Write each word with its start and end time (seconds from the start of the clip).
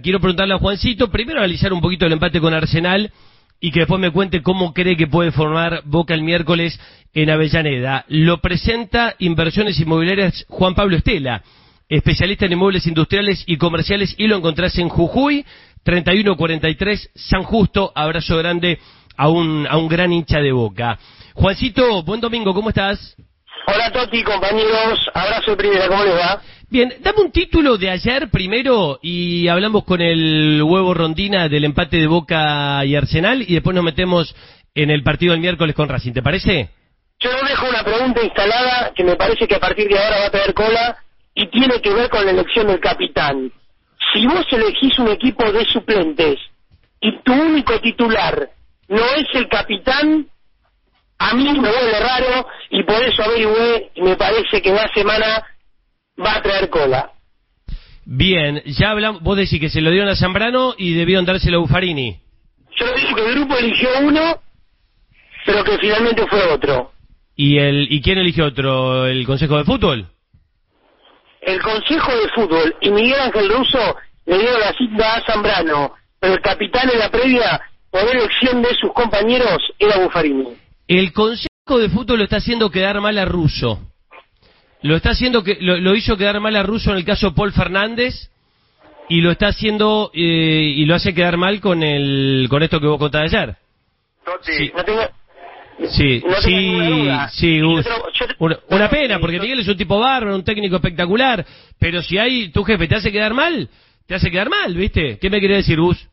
Quiero 0.00 0.20
preguntarle 0.20 0.54
a 0.54 0.58
Juancito, 0.58 1.10
primero 1.10 1.40
analizar 1.40 1.72
un 1.72 1.80
poquito 1.80 2.06
el 2.06 2.12
empate 2.12 2.40
con 2.40 2.54
Arsenal 2.54 3.12
y 3.60 3.70
que 3.70 3.80
después 3.80 4.00
me 4.00 4.10
cuente 4.10 4.42
cómo 4.42 4.72
cree 4.72 4.96
que 4.96 5.06
puede 5.06 5.30
formar 5.30 5.82
Boca 5.84 6.14
el 6.14 6.22
miércoles 6.22 6.78
en 7.14 7.30
Avellaneda. 7.30 8.04
Lo 8.08 8.40
presenta 8.40 9.14
Inversiones 9.18 9.78
Inmobiliarias 9.78 10.46
Juan 10.48 10.74
Pablo 10.74 10.96
Estela, 10.96 11.42
especialista 11.88 12.46
en 12.46 12.52
inmuebles 12.52 12.86
industriales 12.86 13.44
y 13.46 13.58
comerciales, 13.58 14.14
y 14.18 14.26
lo 14.26 14.36
encontrás 14.36 14.76
en 14.78 14.88
Jujuy, 14.88 15.44
3143 15.84 17.10
San 17.14 17.42
Justo. 17.42 17.92
Abrazo 17.94 18.36
grande 18.36 18.78
a 19.16 19.28
un, 19.28 19.66
a 19.68 19.76
un 19.76 19.88
gran 19.88 20.12
hincha 20.12 20.40
de 20.40 20.52
Boca. 20.52 20.98
Juancito, 21.34 22.02
buen 22.02 22.20
domingo, 22.20 22.54
¿cómo 22.54 22.70
estás? 22.70 23.16
Hola 23.66 23.92
Toti, 23.92 24.24
compañeros, 24.24 25.08
abrazo 25.14 25.56
primero, 25.56 25.86
¿cómo 25.86 26.02
les 26.02 26.16
va? 26.16 26.42
Bien, 26.72 26.90
dame 27.00 27.20
un 27.20 27.30
título 27.30 27.76
de 27.76 27.90
ayer 27.90 28.30
primero 28.30 28.98
y 29.02 29.46
hablamos 29.48 29.84
con 29.84 30.00
el 30.00 30.62
huevo 30.62 30.94
rondina 30.94 31.46
del 31.46 31.64
empate 31.64 31.98
de 31.98 32.06
Boca 32.06 32.82
y 32.86 32.96
Arsenal 32.96 33.42
y 33.42 33.52
después 33.52 33.74
nos 33.74 33.84
metemos 33.84 34.34
en 34.74 34.90
el 34.90 35.02
partido 35.02 35.32
del 35.32 35.42
miércoles 35.42 35.76
con 35.76 35.90
Racing, 35.90 36.14
¿te 36.14 36.22
parece? 36.22 36.70
Yo 37.20 37.28
dejo 37.46 37.68
una 37.68 37.84
pregunta 37.84 38.24
instalada 38.24 38.90
que 38.96 39.04
me 39.04 39.16
parece 39.16 39.46
que 39.46 39.56
a 39.56 39.60
partir 39.60 39.86
de 39.86 39.98
ahora 39.98 40.20
va 40.20 40.26
a 40.28 40.30
tener 40.30 40.54
cola 40.54 40.96
y 41.34 41.46
tiene 41.48 41.78
que 41.82 41.92
ver 41.92 42.08
con 42.08 42.24
la 42.24 42.30
elección 42.30 42.66
del 42.68 42.80
capitán. 42.80 43.52
Si 44.14 44.26
vos 44.26 44.46
elegís 44.50 44.98
un 44.98 45.08
equipo 45.08 45.52
de 45.52 45.66
suplentes 45.66 46.38
y 47.02 47.18
tu 47.18 47.34
único 47.34 47.78
titular 47.80 48.48
no 48.88 49.04
es 49.18 49.26
el 49.34 49.46
capitán, 49.46 50.26
a 51.18 51.34
mí 51.34 51.44
me 51.44 51.68
vuelve 51.68 52.00
raro 52.00 52.48
y 52.70 52.82
por 52.84 52.96
eso 53.02 53.24
averigüé 53.24 53.90
y 53.94 54.00
me 54.00 54.16
parece 54.16 54.62
que 54.62 54.70
la 54.70 54.90
semana 54.94 55.51
va 56.18 56.36
a 56.36 56.42
traer 56.42 56.68
cola. 56.70 57.12
Bien, 58.04 58.62
ya 58.66 58.90
hablamos, 58.90 59.22
vos 59.22 59.36
decís 59.36 59.60
que 59.60 59.70
se 59.70 59.80
lo 59.80 59.90
dieron 59.90 60.08
a 60.08 60.16
Zambrano 60.16 60.74
y 60.76 60.94
debieron 60.94 61.24
dárselo 61.24 61.58
a 61.58 61.60
Buffarini. 61.60 62.18
Yo 62.76 62.86
digo 62.94 63.14
que 63.14 63.26
el 63.26 63.34
grupo 63.36 63.56
eligió 63.56 63.88
uno, 64.02 64.40
pero 65.46 65.62
que 65.62 65.78
finalmente 65.78 66.26
fue 66.26 66.42
otro. 66.52 66.92
¿Y, 67.36 67.58
el, 67.58 67.86
¿Y 67.90 68.00
quién 68.02 68.18
eligió 68.18 68.46
otro? 68.46 69.06
¿El 69.06 69.24
Consejo 69.26 69.56
de 69.56 69.64
Fútbol? 69.64 70.06
El 71.40 71.60
Consejo 71.60 72.12
de 72.12 72.28
Fútbol 72.34 72.76
y 72.80 72.90
Miguel 72.90 73.20
Ángel 73.20 73.48
Russo 73.48 73.96
le 74.26 74.38
dieron 74.38 74.60
la 74.60 74.72
cita 74.74 75.16
a 75.16 75.24
Zambrano, 75.24 75.94
pero 76.18 76.34
el 76.34 76.40
capitán 76.40 76.90
en 76.90 76.98
la 76.98 77.10
previa, 77.10 77.60
por 77.90 78.02
elección 78.02 78.62
de 78.62 78.74
sus 78.80 78.92
compañeros, 78.92 79.58
era 79.78 79.98
Buffarini. 79.98 80.48
El 80.88 81.12
Consejo 81.12 81.78
de 81.78 81.88
Fútbol 81.88 82.18
lo 82.18 82.24
está 82.24 82.36
haciendo 82.36 82.70
quedar 82.70 83.00
mal 83.00 83.16
a 83.18 83.24
Russo. 83.24 83.80
Lo 84.82 84.96
está 84.96 85.10
haciendo 85.10 85.44
que 85.44 85.58
lo, 85.60 85.94
hizo 85.94 86.16
quedar 86.16 86.40
mal 86.40 86.56
a 86.56 86.62
Russo 86.62 86.90
en 86.90 86.96
el 86.96 87.04
caso 87.04 87.34
Paul 87.34 87.52
Fernández 87.52 88.30
y 89.08 89.20
lo 89.20 89.30
está 89.30 89.48
haciendo 89.48 90.10
eh, 90.14 90.74
y 90.76 90.84
lo 90.84 90.94
hace 90.94 91.14
quedar 91.14 91.36
mal 91.36 91.60
con 91.60 91.82
el 91.82 92.46
con 92.50 92.62
esto 92.62 92.80
que 92.80 92.86
vos 92.86 92.98
contaste 92.98 93.36
ayer. 93.36 93.56
Sí, 94.42 94.72
no 94.74 94.84
tengo, 94.84 95.02
sí, 95.88 96.22
sí, 96.42 97.08
sí 97.32 97.60
una, 97.60 98.88
pena 98.88 99.18
porque 99.18 99.40
Miguel 99.40 99.60
es 99.60 99.68
un 99.68 99.76
tipo 99.76 99.98
bárbaro, 99.98 100.34
un 100.34 100.44
técnico 100.44 100.76
espectacular, 100.76 101.44
pero 101.78 102.02
si 102.02 102.18
hay 102.18 102.50
tu 102.50 102.64
jefe 102.64 102.88
te 102.88 102.96
hace 102.96 103.12
quedar 103.12 103.34
mal, 103.34 103.68
te 104.06 104.14
hace 104.14 104.30
quedar 104.30 104.48
mal, 104.48 104.74
¿viste? 104.74 105.18
¿Qué 105.20 105.30
me 105.30 105.40
quería 105.40 105.56
decir, 105.58 105.80
Gus? 105.80 106.08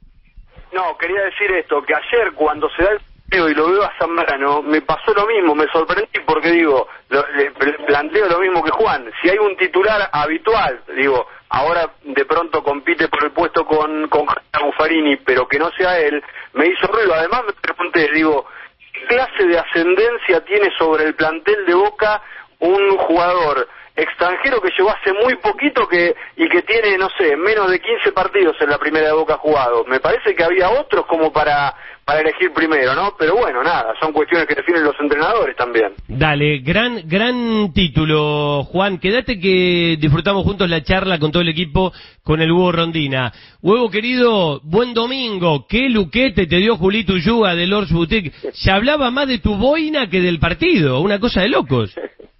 No, 0.74 0.96
quería 0.98 1.22
decir 1.22 1.52
esto, 1.52 1.82
que 1.82 1.94
ayer 1.94 2.34
cuando 2.34 2.70
se 2.70 2.84
da 2.84 2.92
el 2.92 3.00
y 3.32 3.54
lo 3.54 3.70
veo 3.70 3.84
a 3.84 3.94
Zambrano, 4.00 4.62
me 4.64 4.82
pasó 4.82 5.14
lo 5.14 5.28
mismo, 5.28 5.54
me 5.54 5.68
sorprendí 5.68 6.20
porque 6.26 6.52
digo, 6.52 6.88
le, 7.10 7.52
planteo 7.86 8.28
lo 8.28 8.40
mismo 8.40 8.64
que 8.64 8.72
Juan, 8.72 9.12
si 9.22 9.30
hay 9.30 9.38
un 9.38 9.56
titular 9.56 10.10
habitual, 10.12 10.82
digo, 10.96 11.28
ahora 11.50 11.92
de 12.04 12.26
pronto 12.26 12.64
compite 12.64 13.08
por 13.08 13.24
el 13.24 13.32
puesto 13.32 13.66
con, 13.66 14.08
con 14.08 14.26
Buffarini, 14.62 15.18
pero 15.18 15.48
que 15.48 15.60
no 15.60 15.70
sea 15.72 16.00
él, 16.00 16.24
me 16.54 16.68
hizo 16.68 16.88
ruido, 16.88 17.14
además 17.14 17.44
me 17.46 17.54
pregunté, 17.54 18.10
digo, 18.14 18.46
¿qué 18.94 19.06
clase 19.06 19.46
de 19.46 19.60
ascendencia 19.60 20.44
tiene 20.46 20.70
sobre 20.78 21.06
el 21.06 21.16
plantel 21.16 21.66
de 21.66 21.74
Boca 21.76 22.22
un 22.60 22.98
jugador 22.98 23.68
extranjero 24.00 24.62
que 24.62 24.72
llegó 24.78 24.90
hace 24.90 25.14
muy 25.14 25.36
poquito 25.36 25.88
que 25.88 26.16
y 26.36 26.48
que 26.50 26.62
tiene, 26.64 26.98
no 26.98 27.10
sé, 27.18 27.36
menos 27.36 27.70
de 27.70 27.80
15 27.80 28.12
partidos 28.12 28.56
en 28.62 28.70
la 28.70 28.78
primera 28.78 29.08
de 29.08 29.14
Boca 29.14 29.38
jugado. 29.38 29.86
Me 29.86 30.00
parece 30.00 30.36
que 30.36 30.44
había 30.44 30.70
otros 30.70 31.06
como 31.06 31.32
para 31.32 31.74
para 32.10 32.22
elegir 32.22 32.52
primero, 32.54 32.96
¿no? 32.96 33.14
Pero 33.20 33.36
bueno, 33.36 33.64
nada, 33.64 33.94
son 34.00 34.12
cuestiones 34.12 34.48
que 34.48 34.56
definen 34.56 34.84
los 34.84 35.00
entrenadores 35.00 35.56
también. 35.56 35.94
Dale, 36.08 36.58
gran 36.58 37.08
gran 37.08 37.72
título, 37.72 38.64
Juan. 38.64 38.98
Quédate 38.98 39.40
que 39.40 39.96
disfrutamos 40.00 40.44
juntos 40.44 40.68
la 40.68 40.82
charla 40.82 41.20
con 41.20 41.32
todo 41.32 41.44
el 41.44 41.50
equipo 41.50 41.94
con 42.24 42.42
el 42.42 42.52
Hugo 42.52 42.72
Rondina. 42.72 43.32
Huevo 43.62 43.92
querido, 43.92 44.60
buen 44.64 44.96
domingo. 44.96 45.68
Qué 45.68 45.88
luquete 45.88 46.48
te 46.48 46.56
dio 46.56 46.78
Julito 46.78 47.16
Yuga 47.16 47.54
de 47.54 47.68
Lords 47.68 47.92
Boutique. 47.92 48.32
Se 48.54 48.72
hablaba 48.72 49.12
más 49.12 49.28
de 49.28 49.38
tu 49.38 49.54
boina 49.56 50.10
que 50.10 50.20
del 50.20 50.40
partido, 50.40 51.02
una 51.02 51.20
cosa 51.20 51.42
de 51.42 51.50
locos. 51.50 51.94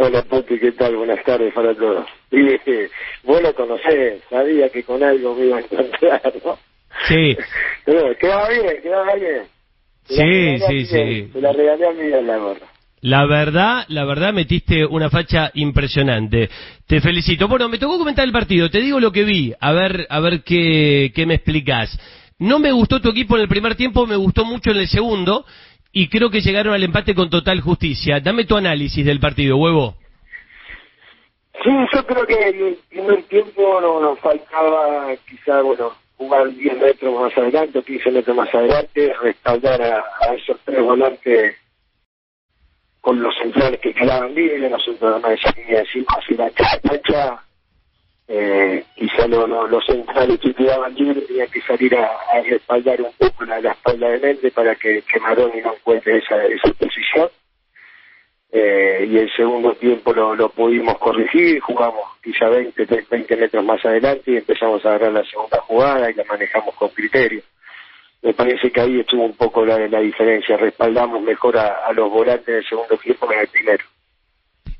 Hola 0.00 0.22
Poti, 0.22 0.60
¿qué 0.60 0.70
tal? 0.70 0.94
Buenas 0.94 1.24
tardes 1.24 1.52
para 1.52 1.74
todos. 1.74 2.06
Y 2.30 2.42
dije, 2.42 2.90
vos 3.24 3.42
lo 3.42 3.52
conocés, 3.54 4.22
sabía 4.30 4.68
que 4.68 4.84
con 4.84 5.02
algo 5.02 5.34
me 5.34 5.46
iba 5.46 5.56
a 5.56 5.60
encontrar, 5.60 6.22
¿no? 6.44 6.58
Sí. 7.08 7.36
Pero 7.84 8.16
quedaba 8.16 8.48
bien, 8.48 8.82
quedaba 8.82 9.14
bien. 9.14 9.42
sí, 10.04 10.58
sí, 10.68 10.86
sí. 10.86 11.30
Se 11.32 11.40
la 11.40 11.52
regalé 11.52 11.86
a 11.88 11.92
Miguel 11.92 12.26
la 12.26 12.36
gorra. 12.36 12.66
La 13.00 13.26
verdad, 13.26 13.86
la 13.88 14.04
verdad 14.04 14.32
metiste 14.32 14.84
una 14.84 15.10
facha 15.10 15.50
impresionante. 15.54 16.48
Te 16.86 17.00
felicito. 17.00 17.48
Bueno, 17.48 17.68
me 17.68 17.78
tocó 17.78 17.96
comentar 17.98 18.24
el 18.24 18.32
partido. 18.32 18.70
Te 18.70 18.80
digo 18.80 19.00
lo 19.00 19.10
que 19.10 19.24
vi. 19.24 19.54
A 19.58 19.72
ver, 19.72 20.06
a 20.10 20.20
ver 20.20 20.42
qué, 20.42 21.12
qué 21.14 21.24
me 21.24 21.34
explicas. 21.34 21.98
No 22.38 22.58
me 22.58 22.70
gustó 22.70 23.00
tu 23.00 23.08
equipo 23.08 23.36
en 23.36 23.42
el 23.42 23.48
primer 23.48 23.74
tiempo, 23.74 24.06
me 24.06 24.16
gustó 24.16 24.44
mucho 24.44 24.70
en 24.70 24.76
el 24.76 24.86
segundo 24.88 25.44
y 25.98 26.06
creo 26.06 26.30
que 26.30 26.40
llegaron 26.40 26.74
al 26.74 26.84
empate 26.84 27.12
con 27.12 27.28
total 27.28 27.60
justicia. 27.60 28.20
Dame 28.20 28.44
tu 28.44 28.56
análisis 28.56 29.04
del 29.04 29.18
partido, 29.18 29.56
huevo. 29.56 29.96
Sí, 31.60 31.70
yo 31.92 32.06
creo 32.06 32.24
que 32.24 32.34
en 32.34 32.66
el 32.68 32.78
primer 32.88 33.22
tiempo 33.24 33.80
no 33.80 34.00
nos 34.00 34.20
faltaba 34.20 35.08
quizá, 35.28 35.60
bueno, 35.60 35.92
jugar 36.16 36.54
10 36.54 36.78
metros 36.78 37.20
más 37.20 37.36
adelante 37.36 37.82
15 37.82 38.12
metros 38.12 38.36
más 38.36 38.54
adelante, 38.54 39.12
respaldar 39.20 39.82
a, 39.82 40.34
esos 40.36 40.60
tres 40.64 40.80
volantes 40.80 41.56
con 43.00 43.20
los 43.20 43.34
centrales 43.42 43.80
que 43.80 43.92
quedaban 43.92 44.32
libres, 44.32 44.70
nosotros 44.70 45.20
no 45.20 45.28
decimos 45.28 46.16
así 46.16 46.34
la 46.36 46.50
cancha, 46.50 47.42
eh, 48.28 48.84
quizá 49.28 49.46
los 49.46 49.84
centrales 49.86 50.38
que 50.40 50.54
quedaban 50.54 50.94
libres 50.94 51.26
tenían 51.26 51.48
que 51.50 51.60
salir 51.62 51.94
a, 51.96 52.08
respaldar 52.42 53.00
un 53.02 53.12
poco 53.18 53.44
la, 53.44 53.58
espalda 53.58 54.08
de 54.10 54.18
mente 54.18 54.50
para 54.50 54.74
que, 54.74 55.02
que 55.02 55.20
Maroni 55.20 55.60
no 55.60 55.74
encuentre 55.74 56.18
esa, 56.18 56.44
esa 56.46 56.72
posición 56.74 57.28
eh, 58.50 59.06
y 59.10 59.18
el 59.18 59.30
segundo 59.36 59.74
tiempo 59.74 60.12
lo, 60.12 60.34
lo 60.34 60.48
pudimos 60.48 60.96
corregir, 60.98 61.60
jugamos 61.60 62.02
quizá 62.22 62.48
20, 62.48 62.86
20 63.10 63.36
metros 63.36 63.64
más 63.64 63.84
adelante 63.84 64.30
y 64.32 64.36
empezamos 64.36 64.84
a 64.84 64.88
agarrar 64.88 65.12
la 65.12 65.24
segunda 65.24 65.60
jugada 65.60 66.10
y 66.10 66.14
la 66.14 66.24
manejamos 66.24 66.74
con 66.74 66.88
criterio. 66.88 67.42
Me 68.22 68.32
parece 68.32 68.70
que 68.72 68.80
ahí 68.80 69.00
estuvo 69.00 69.24
un 69.24 69.36
poco 69.36 69.64
la, 69.64 69.78
la 69.86 70.00
diferencia, 70.00 70.56
respaldamos 70.56 71.20
mejor 71.22 71.58
a, 71.58 71.92
los 71.92 72.10
volantes 72.10 72.46
del 72.46 72.64
segundo 72.64 72.96
tiempo 72.96 73.28
que 73.28 73.34
en 73.34 73.40
el 73.40 73.48
primero. 73.48 73.84